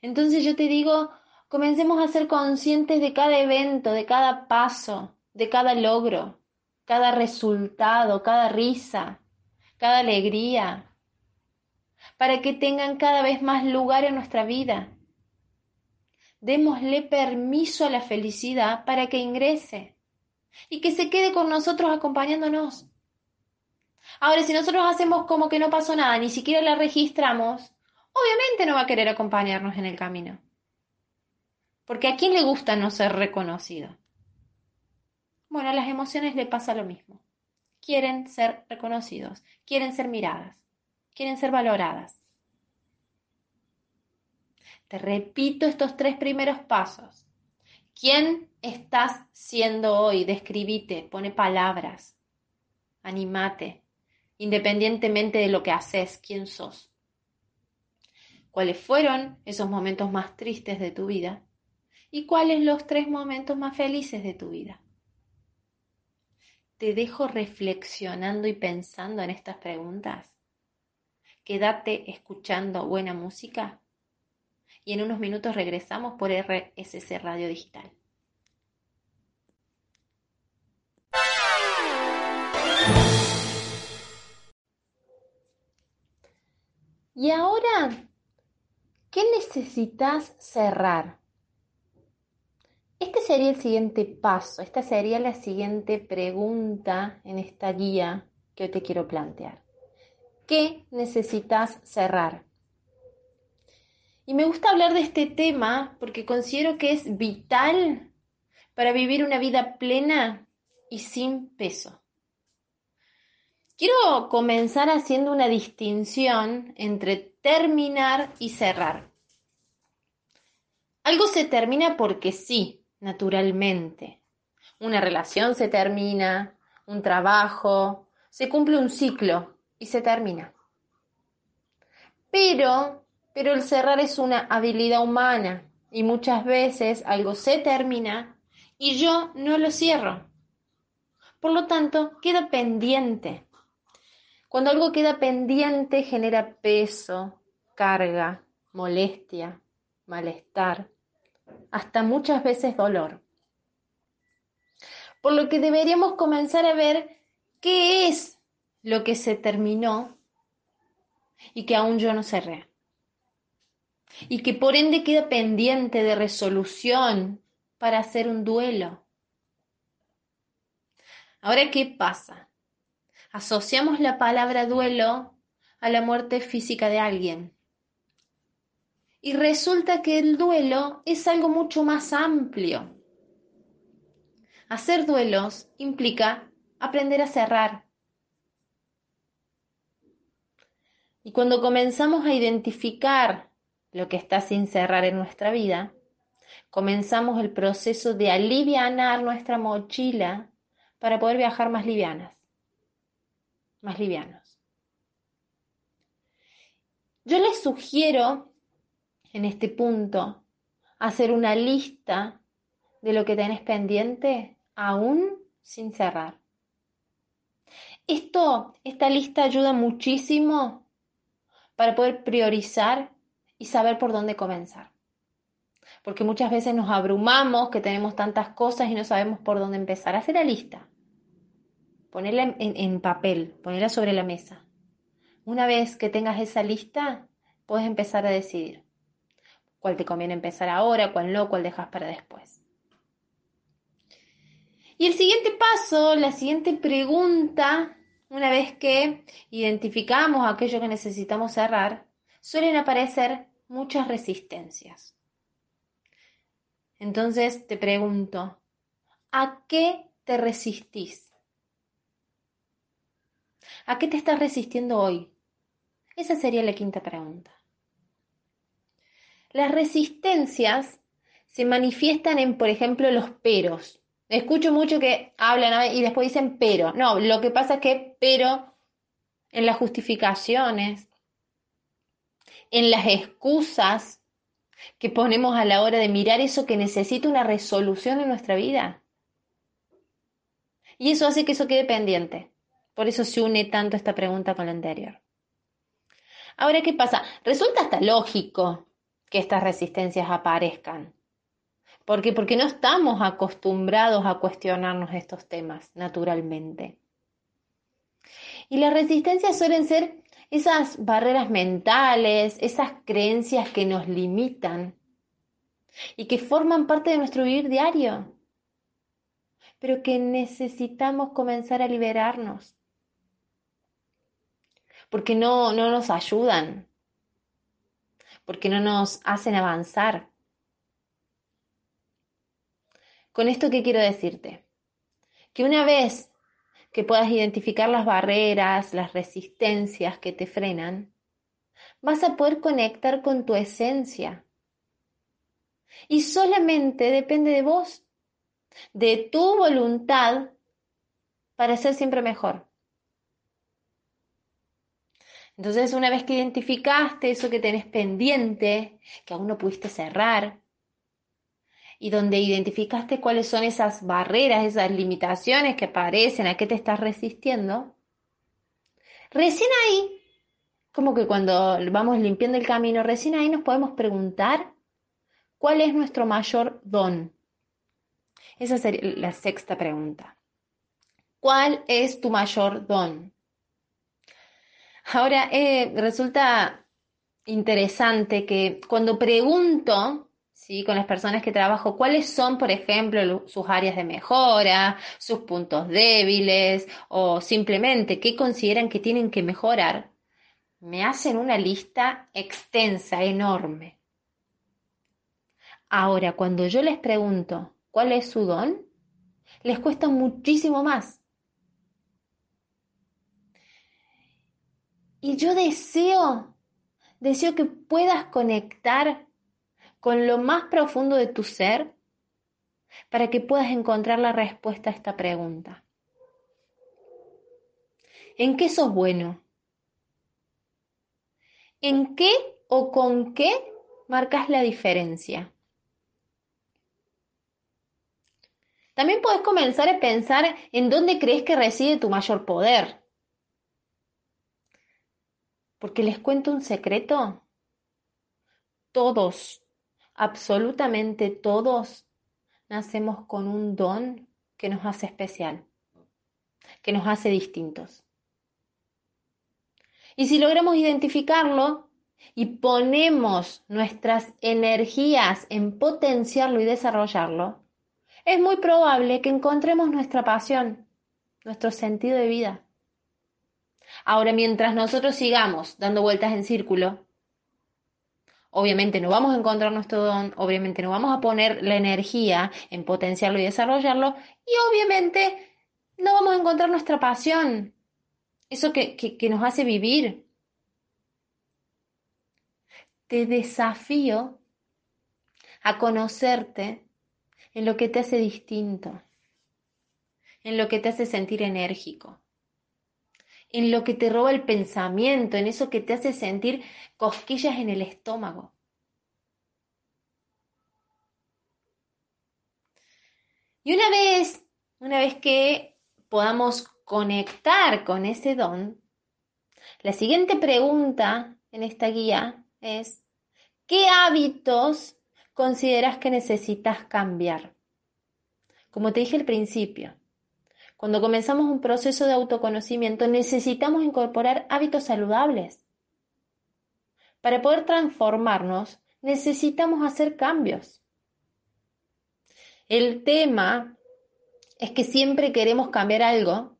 Entonces 0.00 0.44
yo 0.44 0.54
te 0.54 0.64
digo, 0.64 1.10
comencemos 1.48 2.02
a 2.02 2.12
ser 2.12 2.28
conscientes 2.28 3.00
de 3.00 3.14
cada 3.14 3.38
evento, 3.38 3.92
de 3.92 4.04
cada 4.04 4.46
paso, 4.48 5.16
de 5.32 5.48
cada 5.48 5.74
logro, 5.74 6.40
cada 6.84 7.12
resultado, 7.12 8.22
cada 8.22 8.50
risa, 8.50 9.22
cada 9.84 9.98
alegría, 9.98 10.90
para 12.16 12.40
que 12.40 12.54
tengan 12.54 12.96
cada 12.96 13.20
vez 13.20 13.42
más 13.42 13.66
lugar 13.66 14.04
en 14.04 14.14
nuestra 14.14 14.42
vida. 14.46 14.88
démosle 16.40 17.02
permiso 17.02 17.84
a 17.84 17.90
la 17.90 18.00
felicidad 18.00 18.86
para 18.86 19.08
que 19.08 19.18
ingrese 19.18 19.94
y 20.70 20.80
que 20.80 20.90
se 20.90 21.10
quede 21.10 21.34
con 21.34 21.50
nosotros 21.50 21.90
acompañándonos. 21.90 22.86
Ahora, 24.20 24.42
si 24.42 24.54
nosotros 24.54 24.82
hacemos 24.86 25.26
como 25.26 25.50
que 25.50 25.58
no 25.58 25.68
pasó 25.68 25.94
nada, 25.94 26.16
ni 26.16 26.30
siquiera 26.30 26.62
la 26.62 26.76
registramos, 26.76 27.60
obviamente 28.14 28.64
no 28.64 28.76
va 28.76 28.82
a 28.82 28.86
querer 28.86 29.10
acompañarnos 29.10 29.76
en 29.76 29.84
el 29.84 29.96
camino. 29.96 30.38
Porque 31.84 32.08
a 32.08 32.16
quién 32.16 32.32
le 32.32 32.42
gusta 32.42 32.74
no 32.74 32.90
ser 32.90 33.12
reconocido. 33.12 33.98
Bueno, 35.50 35.68
a 35.68 35.74
las 35.74 35.88
emociones 35.88 36.34
le 36.34 36.46
pasa 36.46 36.74
lo 36.74 36.86
mismo. 36.86 37.23
Quieren 37.84 38.28
ser 38.28 38.64
reconocidos, 38.68 39.42
quieren 39.66 39.92
ser 39.92 40.08
miradas, 40.08 40.56
quieren 41.14 41.36
ser 41.36 41.50
valoradas. 41.50 42.18
Te 44.88 44.98
repito 44.98 45.66
estos 45.66 45.96
tres 45.96 46.16
primeros 46.16 46.60
pasos. 46.60 47.26
¿Quién 47.98 48.48
estás 48.62 49.20
siendo 49.32 49.98
hoy? 49.98 50.24
Describite, 50.24 51.02
pone 51.10 51.30
palabras, 51.30 52.16
animate, 53.02 53.82
independientemente 54.38 55.38
de 55.38 55.48
lo 55.48 55.62
que 55.62 55.70
haces, 55.70 56.18
quién 56.18 56.46
sos. 56.46 56.90
¿Cuáles 58.50 58.78
fueron 58.78 59.38
esos 59.44 59.68
momentos 59.68 60.10
más 60.10 60.36
tristes 60.36 60.78
de 60.78 60.90
tu 60.90 61.06
vida? 61.06 61.42
¿Y 62.10 62.24
cuáles 62.26 62.62
los 62.62 62.86
tres 62.86 63.08
momentos 63.08 63.58
más 63.58 63.76
felices 63.76 64.22
de 64.22 64.32
tu 64.32 64.50
vida? 64.50 64.80
Te 66.78 66.92
dejo 66.92 67.28
reflexionando 67.28 68.48
y 68.48 68.52
pensando 68.52 69.22
en 69.22 69.30
estas 69.30 69.56
preguntas. 69.58 70.30
Quédate 71.44 72.10
escuchando 72.10 72.86
buena 72.86 73.14
música 73.14 73.80
y 74.84 74.94
en 74.94 75.02
unos 75.02 75.18
minutos 75.18 75.54
regresamos 75.54 76.14
por 76.18 76.30
RSC 76.32 77.18
Radio 77.18 77.48
Digital. 77.48 77.92
Y 87.14 87.30
ahora, 87.30 88.08
¿qué 89.10 89.22
necesitas 89.38 90.34
cerrar? 90.38 91.23
Este 93.04 93.20
sería 93.20 93.50
el 93.50 93.60
siguiente 93.60 94.06
paso, 94.06 94.62
esta 94.62 94.82
sería 94.82 95.18
la 95.18 95.34
siguiente 95.34 95.98
pregunta 95.98 97.20
en 97.24 97.38
esta 97.38 97.70
guía 97.70 98.26
que 98.54 98.70
te 98.70 98.80
quiero 98.80 99.06
plantear. 99.06 99.62
¿Qué 100.46 100.86
necesitas 100.90 101.78
cerrar? 101.82 102.44
Y 104.24 104.32
me 104.32 104.46
gusta 104.46 104.70
hablar 104.70 104.94
de 104.94 105.00
este 105.00 105.26
tema 105.26 105.98
porque 106.00 106.24
considero 106.24 106.78
que 106.78 106.92
es 106.92 107.18
vital 107.18 108.10
para 108.74 108.92
vivir 108.92 109.22
una 109.22 109.38
vida 109.38 109.76
plena 109.76 110.48
y 110.88 111.00
sin 111.00 111.50
peso. 111.56 112.00
Quiero 113.76 114.30
comenzar 114.30 114.88
haciendo 114.88 115.30
una 115.30 115.48
distinción 115.48 116.72
entre 116.78 117.16
terminar 117.42 118.32
y 118.38 118.48
cerrar. 118.48 119.12
Algo 121.02 121.26
se 121.26 121.44
termina 121.44 121.98
porque 121.98 122.32
sí, 122.32 122.80
naturalmente. 123.04 124.22
Una 124.80 125.00
relación 125.00 125.54
se 125.54 125.68
termina, 125.68 126.58
un 126.86 127.02
trabajo, 127.02 128.08
se 128.30 128.48
cumple 128.48 128.78
un 128.78 128.88
ciclo 128.88 129.58
y 129.78 129.86
se 129.86 130.00
termina. 130.00 130.52
Pero, 132.30 133.04
pero 133.34 133.52
el 133.52 133.62
cerrar 133.62 134.00
es 134.00 134.18
una 134.18 134.46
habilidad 134.50 135.02
humana 135.02 135.70
y 135.90 136.02
muchas 136.02 136.44
veces 136.44 137.04
algo 137.06 137.34
se 137.34 137.58
termina 137.58 138.36
y 138.78 138.96
yo 138.98 139.30
no 139.34 139.58
lo 139.58 139.70
cierro. 139.70 140.26
Por 141.40 141.52
lo 141.52 141.66
tanto, 141.66 142.18
queda 142.22 142.48
pendiente. 142.48 143.46
Cuando 144.48 144.70
algo 144.70 144.92
queda 144.92 145.18
pendiente 145.18 146.04
genera 146.04 146.56
peso, 146.62 147.38
carga, 147.74 148.42
molestia, 148.72 149.60
malestar 150.06 150.93
hasta 151.70 152.02
muchas 152.02 152.44
veces 152.44 152.76
dolor. 152.76 153.22
Por 155.20 155.32
lo 155.32 155.48
que 155.48 155.58
deberíamos 155.58 156.14
comenzar 156.14 156.66
a 156.66 156.74
ver 156.74 157.20
qué 157.60 158.08
es 158.08 158.38
lo 158.82 159.04
que 159.04 159.14
se 159.14 159.34
terminó 159.34 160.16
y 161.54 161.66
que 161.66 161.76
aún 161.76 161.98
yo 161.98 162.12
no 162.12 162.22
cerré. 162.22 162.68
Y 164.28 164.42
que 164.42 164.54
por 164.54 164.76
ende 164.76 165.02
queda 165.02 165.28
pendiente 165.28 166.02
de 166.02 166.14
resolución 166.14 167.42
para 167.78 167.98
hacer 167.98 168.28
un 168.28 168.44
duelo. 168.44 169.04
Ahora, 171.40 171.70
¿qué 171.70 171.86
pasa? 171.86 172.48
Asociamos 173.32 173.98
la 173.98 174.16
palabra 174.16 174.66
duelo 174.66 175.34
a 175.80 175.90
la 175.90 176.00
muerte 176.00 176.40
física 176.40 176.88
de 176.88 176.98
alguien. 176.98 177.54
Y 179.26 179.32
resulta 179.32 180.02
que 180.02 180.18
el 180.18 180.36
duelo 180.36 181.00
es 181.06 181.26
algo 181.26 181.48
mucho 181.48 181.82
más 181.82 182.12
amplio. 182.12 182.94
Hacer 184.68 185.06
duelos 185.06 185.66
implica 185.78 186.52
aprender 186.78 187.22
a 187.22 187.26
cerrar. 187.26 187.86
Y 191.22 191.32
cuando 191.32 191.62
comenzamos 191.62 192.26
a 192.26 192.34
identificar 192.34 193.48
lo 193.92 194.10
que 194.10 194.18
está 194.18 194.42
sin 194.42 194.66
cerrar 194.66 195.06
en 195.06 195.16
nuestra 195.16 195.52
vida, 195.52 195.94
comenzamos 196.68 197.40
el 197.40 197.50
proceso 197.50 198.12
de 198.12 198.30
alivianar 198.30 199.22
nuestra 199.22 199.56
mochila 199.56 200.50
para 200.98 201.18
poder 201.18 201.38
viajar 201.38 201.70
más 201.70 201.86
livianas, 201.86 202.36
más 203.80 203.98
livianos. 203.98 204.60
Yo 207.24 207.38
les 207.38 207.62
sugiero 207.62 208.53
en 209.34 209.44
este 209.44 209.68
punto 209.68 210.44
hacer 210.98 211.32
una 211.32 211.54
lista 211.54 212.40
de 213.02 213.12
lo 213.12 213.26
que 213.26 213.36
tenés 213.36 213.60
pendiente 213.60 214.56
aún 214.74 215.38
sin 215.60 215.92
cerrar. 215.92 216.38
Esto, 218.06 218.74
esta 218.84 219.10
lista 219.10 219.42
ayuda 219.42 219.72
muchísimo 219.72 220.86
para 221.74 221.94
poder 221.94 222.22
priorizar 222.22 223.10
y 223.58 223.66
saber 223.66 223.98
por 223.98 224.12
dónde 224.12 224.36
comenzar. 224.36 224.92
Porque 226.04 226.22
muchas 226.22 226.50
veces 226.50 226.74
nos 226.74 226.88
abrumamos, 226.88 227.70
que 227.70 227.80
tenemos 227.80 228.14
tantas 228.14 228.50
cosas 228.50 228.88
y 228.88 228.94
no 228.94 229.04
sabemos 229.04 229.40
por 229.40 229.58
dónde 229.58 229.78
empezar. 229.78 230.14
Hacer 230.14 230.36
la 230.36 230.44
lista. 230.44 230.86
Ponerla 232.10 232.42
en, 232.42 232.76
en 232.76 233.00
papel, 233.00 233.50
ponerla 233.62 233.88
sobre 233.88 234.12
la 234.12 234.22
mesa. 234.22 234.64
Una 235.44 235.66
vez 235.66 235.96
que 235.96 236.08
tengas 236.08 236.40
esa 236.40 236.62
lista, 236.62 237.26
puedes 237.66 237.86
empezar 237.86 238.26
a 238.26 238.30
decidir 238.30 238.83
cuál 239.84 239.98
te 239.98 240.06
conviene 240.06 240.32
empezar 240.32 240.70
ahora, 240.70 241.12
cuál 241.12 241.30
no, 241.30 241.50
cuál 241.50 241.62
dejas 241.62 241.88
para 241.88 242.06
después. 242.06 242.62
Y 244.96 245.04
el 245.08 245.12
siguiente 245.12 245.50
paso, 245.50 246.16
la 246.16 246.32
siguiente 246.32 246.72
pregunta, 246.72 247.94
una 248.30 248.48
vez 248.48 248.78
que 248.78 249.26
identificamos 249.50 250.50
aquello 250.50 250.80
que 250.80 250.88
necesitamos 250.88 251.52
cerrar, 251.52 252.06
suelen 252.40 252.76
aparecer 252.76 253.48
muchas 253.68 254.08
resistencias. 254.08 255.14
Entonces 256.98 257.66
te 257.66 257.76
pregunto, 257.76 258.58
¿a 259.32 259.66
qué 259.68 260.06
te 260.24 260.38
resistís? 260.38 261.30
¿A 263.84 263.98
qué 263.98 264.08
te 264.08 264.16
estás 264.16 264.38
resistiendo 264.38 264.98
hoy? 264.98 265.30
Esa 266.16 266.36
sería 266.36 266.62
la 266.62 266.72
quinta 266.72 267.02
pregunta. 267.02 267.50
Las 269.54 269.70
resistencias 269.70 271.00
se 271.46 271.64
manifiestan 271.64 272.40
en, 272.40 272.58
por 272.58 272.68
ejemplo, 272.68 273.08
los 273.12 273.30
peros. 273.30 274.02
Escucho 274.28 274.72
mucho 274.72 274.98
que 274.98 275.32
hablan 275.38 275.94
y 275.94 276.02
después 276.02 276.26
dicen 276.26 276.58
pero. 276.58 276.92
No, 276.92 277.20
lo 277.20 277.40
que 277.40 277.52
pasa 277.52 277.74
es 277.74 277.80
que 277.80 278.16
pero 278.18 278.74
en 279.52 279.64
las 279.64 279.76
justificaciones, 279.76 281.08
en 282.72 282.90
las 282.90 283.06
excusas 283.06 284.20
que 284.98 285.08
ponemos 285.08 285.54
a 285.54 285.64
la 285.64 285.82
hora 285.82 285.98
de 285.98 286.08
mirar 286.08 286.40
eso 286.40 286.66
que 286.66 286.76
necesita 286.76 287.28
una 287.28 287.44
resolución 287.44 288.20
en 288.20 288.30
nuestra 288.30 288.56
vida. 288.56 289.04
Y 290.98 291.12
eso 291.12 291.28
hace 291.28 291.44
que 291.44 291.52
eso 291.52 291.68
quede 291.68 291.84
pendiente. 291.84 292.50
Por 292.94 293.06
eso 293.06 293.24
se 293.24 293.40
une 293.40 293.66
tanto 293.66 293.96
esta 293.96 294.16
pregunta 294.16 294.56
con 294.56 294.66
la 294.66 294.72
anterior. 294.72 295.22
Ahora, 296.56 296.82
¿qué 296.82 296.92
pasa? 296.92 297.22
Resulta 297.44 297.82
hasta 297.82 298.00
lógico 298.00 298.88
que 299.34 299.40
estas 299.40 299.64
resistencias 299.64 300.30
aparezcan. 300.30 301.12
¿Por 302.04 302.22
qué? 302.22 302.32
Porque 302.32 302.56
no 302.56 302.62
estamos 302.62 303.20
acostumbrados 303.20 304.24
a 304.26 304.38
cuestionarnos 304.38 305.12
estos 305.12 305.48
temas 305.48 305.90
naturalmente. 305.96 307.00
Y 308.68 308.76
las 308.76 308.94
resistencias 308.94 309.58
suelen 309.58 309.86
ser 309.86 310.22
esas 310.52 311.04
barreras 311.04 311.50
mentales, 311.50 312.56
esas 312.60 312.92
creencias 313.04 313.70
que 313.70 313.84
nos 313.84 314.06
limitan, 314.06 314.94
y 316.16 316.26
que 316.26 316.38
forman 316.38 316.86
parte 316.86 317.10
de 317.10 317.18
nuestro 317.18 317.42
vivir 317.42 317.68
diario, 317.68 318.32
pero 319.80 320.00
que 320.04 320.20
necesitamos 320.20 321.32
comenzar 321.32 321.82
a 321.82 321.88
liberarnos, 321.88 322.76
porque 325.10 325.34
no, 325.34 325.72
no 325.72 325.90
nos 325.90 326.08
ayudan, 326.08 326.86
porque 328.44 328.68
no 328.68 328.80
nos 328.80 329.20
hacen 329.24 329.54
avanzar. 329.54 330.28
Con 333.32 333.48
esto, 333.48 333.70
¿qué 333.70 333.82
quiero 333.82 334.00
decirte? 334.00 334.64
Que 335.52 335.64
una 335.64 335.84
vez 335.84 336.30
que 336.92 337.04
puedas 337.04 337.28
identificar 337.28 337.88
las 337.88 338.04
barreras, 338.04 338.94
las 338.94 339.12
resistencias 339.12 340.18
que 340.18 340.32
te 340.32 340.46
frenan, 340.46 341.12
vas 342.00 342.22
a 342.22 342.36
poder 342.36 342.60
conectar 342.60 343.22
con 343.22 343.44
tu 343.44 343.56
esencia. 343.56 344.44
Y 346.08 346.22
solamente 346.22 347.10
depende 347.10 347.50
de 347.50 347.62
vos, 347.62 348.04
de 348.92 349.28
tu 349.32 349.56
voluntad 349.56 350.50
para 351.56 351.76
ser 351.76 351.94
siempre 351.94 352.22
mejor. 352.22 352.68
Entonces, 355.56 355.92
una 355.92 356.10
vez 356.10 356.24
que 356.24 356.34
identificaste 356.34 357.30
eso 357.30 357.48
que 357.48 357.60
tenés 357.60 357.86
pendiente, 357.86 358.98
que 359.24 359.34
aún 359.34 359.46
no 359.46 359.56
pudiste 359.56 359.88
cerrar, 359.88 360.60
y 361.98 362.10
donde 362.10 362.38
identificaste 362.38 363.20
cuáles 363.20 363.48
son 363.48 363.62
esas 363.64 364.04
barreras, 364.04 364.64
esas 364.64 364.90
limitaciones 364.90 365.76
que 365.76 365.86
aparecen, 365.86 366.46
a 366.46 366.56
qué 366.56 366.66
te 366.66 366.74
estás 366.74 366.98
resistiendo, 366.98 367.96
recién 369.30 369.70
ahí, 369.86 370.20
como 370.92 371.14
que 371.14 371.26
cuando 371.26 371.78
vamos 371.90 372.18
limpiando 372.18 372.58
el 372.58 372.66
camino, 372.66 373.02
recién 373.02 373.34
ahí 373.34 373.48
nos 373.48 373.62
podemos 373.62 373.92
preguntar 373.92 374.72
cuál 375.58 375.80
es 375.80 375.94
nuestro 375.94 376.26
mayor 376.26 376.80
don. 376.84 377.32
Esa 378.58 378.78
sería 378.78 379.14
la 379.16 379.32
sexta 379.32 379.76
pregunta. 379.76 380.36
¿Cuál 381.40 381.84
es 381.88 382.20
tu 382.20 382.30
mayor 382.30 382.86
don? 382.86 383.33
Ahora, 385.12 385.48
eh, 385.52 385.92
resulta 385.96 386.86
interesante 387.46 388.46
que 388.46 388.80
cuando 388.88 389.18
pregunto 389.18 390.24
con 390.86 390.96
las 390.96 391.04
personas 391.04 391.42
que 391.42 391.52
trabajo, 391.52 391.96
cuáles 391.96 392.28
son, 392.28 392.56
por 392.56 392.70
ejemplo, 392.70 393.42
sus 393.46 393.68
áreas 393.68 393.96
de 393.96 394.04
mejora, 394.04 394.96
sus 395.18 395.40
puntos 395.40 395.88
débiles 395.88 396.88
o 397.08 397.40
simplemente 397.42 398.18
qué 398.18 398.34
consideran 398.34 398.88
que 398.88 398.98
tienen 398.98 399.30
que 399.30 399.42
mejorar, 399.42 400.10
me 400.80 401.04
hacen 401.04 401.36
una 401.36 401.58
lista 401.58 402.30
extensa, 402.32 403.22
enorme. 403.22 403.98
Ahora, 405.90 406.32
cuando 406.32 406.66
yo 406.66 406.82
les 406.82 406.98
pregunto 406.98 407.74
cuál 407.90 408.12
es 408.12 408.30
su 408.30 408.46
don, 408.46 408.80
les 409.62 409.78
cuesta 409.80 410.08
muchísimo 410.08 410.82
más. 410.82 411.20
Y 415.26 415.38
yo 415.38 415.54
deseo, 415.54 416.54
deseo 417.18 417.54
que 417.54 417.64
puedas 417.64 418.26
conectar 418.26 419.26
con 419.98 420.26
lo 420.26 420.36
más 420.36 420.64
profundo 420.64 421.16
de 421.16 421.26
tu 421.26 421.42
ser 421.42 421.94
para 423.08 423.30
que 423.30 423.40
puedas 423.40 423.70
encontrar 423.70 424.18
la 424.18 424.32
respuesta 424.32 424.90
a 424.90 424.92
esta 424.92 425.16
pregunta. 425.16 425.82
¿En 428.36 428.58
qué 428.58 428.68
sos 428.68 428.92
bueno? 428.92 429.40
¿En 431.80 432.14
qué 432.16 432.30
o 432.68 432.92
con 432.92 433.32
qué 433.32 433.50
marcas 434.08 434.50
la 434.50 434.60
diferencia? 434.60 435.50
También 438.92 439.22
puedes 439.22 439.40
comenzar 439.40 439.88
a 439.88 440.00
pensar 440.00 440.54
en 440.70 440.90
dónde 440.90 441.18
crees 441.18 441.44
que 441.44 441.56
reside 441.56 441.96
tu 441.96 442.10
mayor 442.10 442.44
poder. 442.44 443.03
Porque 445.84 446.02
les 446.02 446.18
cuento 446.18 446.50
un 446.50 446.62
secreto. 446.62 447.42
Todos 448.90 449.62
absolutamente 450.14 451.28
todos 451.28 452.06
nacemos 452.70 453.26
con 453.26 453.46
un 453.46 453.76
don 453.76 454.26
que 454.56 454.70
nos 454.70 454.86
hace 454.86 455.04
especial, 455.04 455.62
que 456.80 456.90
nos 456.92 457.06
hace 457.06 457.28
distintos. 457.28 458.02
Y 460.16 460.28
si 460.28 460.38
logramos 460.38 460.74
identificarlo 460.74 461.90
y 462.34 462.46
ponemos 462.46 463.62
nuestras 463.68 464.32
energías 464.40 465.46
en 465.50 465.78
potenciarlo 465.78 466.62
y 466.62 466.64
desarrollarlo, 466.64 467.62
es 468.24 468.40
muy 468.40 468.56
probable 468.56 469.20
que 469.20 469.28
encontremos 469.28 469.90
nuestra 469.90 470.24
pasión, 470.24 470.88
nuestro 471.44 471.70
sentido 471.70 472.16
de 472.16 472.28
vida. 472.28 472.63
Ahora, 474.04 474.32
mientras 474.32 474.74
nosotros 474.74 475.14
sigamos 475.14 475.78
dando 475.78 476.02
vueltas 476.02 476.32
en 476.32 476.44
círculo, 476.44 477.06
obviamente 478.50 479.00
no 479.00 479.08
vamos 479.08 479.34
a 479.34 479.38
encontrar 479.38 479.72
nuestro 479.72 480.04
don, 480.04 480.34
obviamente 480.36 480.82
no 480.82 480.90
vamos 480.90 481.16
a 481.16 481.20
poner 481.20 481.62
la 481.62 481.76
energía 481.76 482.52
en 482.70 482.84
potenciarlo 482.84 483.38
y 483.38 483.44
desarrollarlo, 483.44 484.14
y 484.46 484.52
obviamente 484.70 485.54
no 485.96 486.12
vamos 486.12 486.34
a 486.34 486.38
encontrar 486.38 486.68
nuestra 486.68 487.00
pasión, 487.00 487.74
eso 488.50 488.72
que, 488.72 488.96
que 488.96 489.30
nos 489.30 489.42
hace 489.42 489.64
vivir. 489.64 490.26
Te 493.06 493.26
desafío 493.26 494.38
a 495.62 495.78
conocerte 495.78 496.84
en 497.54 497.64
lo 497.64 497.76
que 497.76 497.88
te 497.88 498.00
hace 498.00 498.18
distinto, 498.18 499.02
en 500.42 500.58
lo 500.58 500.68
que 500.68 500.78
te 500.78 500.90
hace 500.90 501.06
sentir 501.06 501.42
enérgico, 501.42 502.20
en 503.54 503.70
lo 503.70 503.84
que 503.84 503.94
te 503.94 504.10
roba 504.10 504.32
el 504.32 504.42
pensamiento, 504.42 505.36
en 505.36 505.46
eso 505.46 505.70
que 505.70 505.80
te 505.80 505.92
hace 505.92 506.12
sentir 506.12 506.64
cosquillas 506.96 507.56
en 507.56 507.70
el 507.70 507.82
estómago. 507.82 508.52
Y 513.62 513.76
una 513.76 513.88
vez, 513.90 514.44
una 514.80 514.98
vez 514.98 515.14
que 515.14 515.78
podamos 516.08 516.66
conectar 516.84 517.84
con 517.84 518.06
ese 518.06 518.34
don, 518.34 518.82
la 519.82 519.92
siguiente 519.92 520.34
pregunta 520.34 521.38
en 521.52 521.62
esta 521.62 521.86
guía 521.90 522.44
es, 522.60 523.04
¿qué 523.68 523.86
hábitos 523.86 524.96
consideras 525.32 525.98
que 525.98 526.10
necesitas 526.10 526.86
cambiar? 526.86 527.54
Como 528.70 528.92
te 528.92 528.98
dije 528.98 529.14
al 529.14 529.24
principio, 529.24 529.94
cuando 530.76 531.00
comenzamos 531.00 531.46
un 531.46 531.60
proceso 531.60 532.06
de 532.06 532.12
autoconocimiento 532.12 533.06
necesitamos 533.06 533.84
incorporar 533.84 534.46
hábitos 534.50 534.84
saludables. 534.84 535.64
Para 537.20 537.42
poder 537.42 537.64
transformarnos 537.64 538.80
necesitamos 539.00 539.86
hacer 539.86 540.16
cambios. 540.16 540.82
El 542.68 543.04
tema 543.04 543.76
es 544.58 544.72
que 544.72 544.84
siempre 544.84 545.32
queremos 545.32 545.68
cambiar 545.68 546.02
algo. 546.02 546.56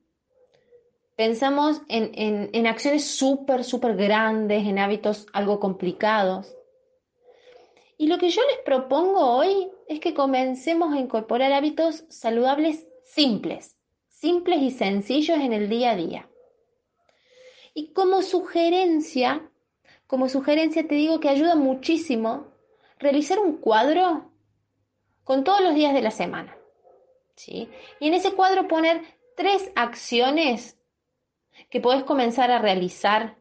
Pensamos 1.17 1.81
en, 1.89 2.51
en 2.53 2.67
acciones 2.67 3.07
súper, 3.07 3.65
súper 3.65 3.97
grandes, 3.97 4.67
en 4.67 4.79
hábitos 4.79 5.27
algo 5.33 5.61
complicados. 5.61 6.55
Y 7.97 8.09
lo 8.09 8.19
que 8.19 8.31
yo 8.31 8.43
les 8.51 8.59
propongo 8.65 9.21
hoy 9.37 9.71
es 9.89 10.01
que 10.01 10.15
comencemos 10.15 10.93
a 10.93 10.99
incorporar 10.99 11.53
hábitos 11.53 12.05
saludables 12.09 12.87
simples 13.05 13.74
simples 14.25 14.63
y 14.63 14.71
sencillos 14.71 15.39
en 15.39 15.53
el 15.53 15.69
día 15.69 15.91
a 15.91 15.97
día. 15.97 16.31
Y 17.75 17.93
como 17.93 18.23
sugerencia, 18.23 19.51
como 20.07 20.31
sugerencia 20.31 20.89
te 20.89 20.95
digo 20.95 21.21
que 21.21 21.29
ayuda 21.29 21.57
muchísimo 21.57 22.47
realizar 22.99 23.39
un 23.39 23.59
cuadro 23.59 24.31
con 25.25 25.45
todos 25.45 25.61
los 25.61 25.75
días 25.75 25.93
de 25.93 26.01
la 26.01 26.11
semana. 26.11 26.57
¿sí? 27.37 27.69
Y 28.01 28.09
en 28.09 28.15
ese 28.15 28.33
cuadro 28.33 28.67
poner 28.67 29.03
tres 29.37 29.71
acciones 29.77 30.79
que 31.69 31.83
puedes 31.83 32.05
comenzar 32.05 32.51
a 32.51 32.61
realizar, 32.61 33.37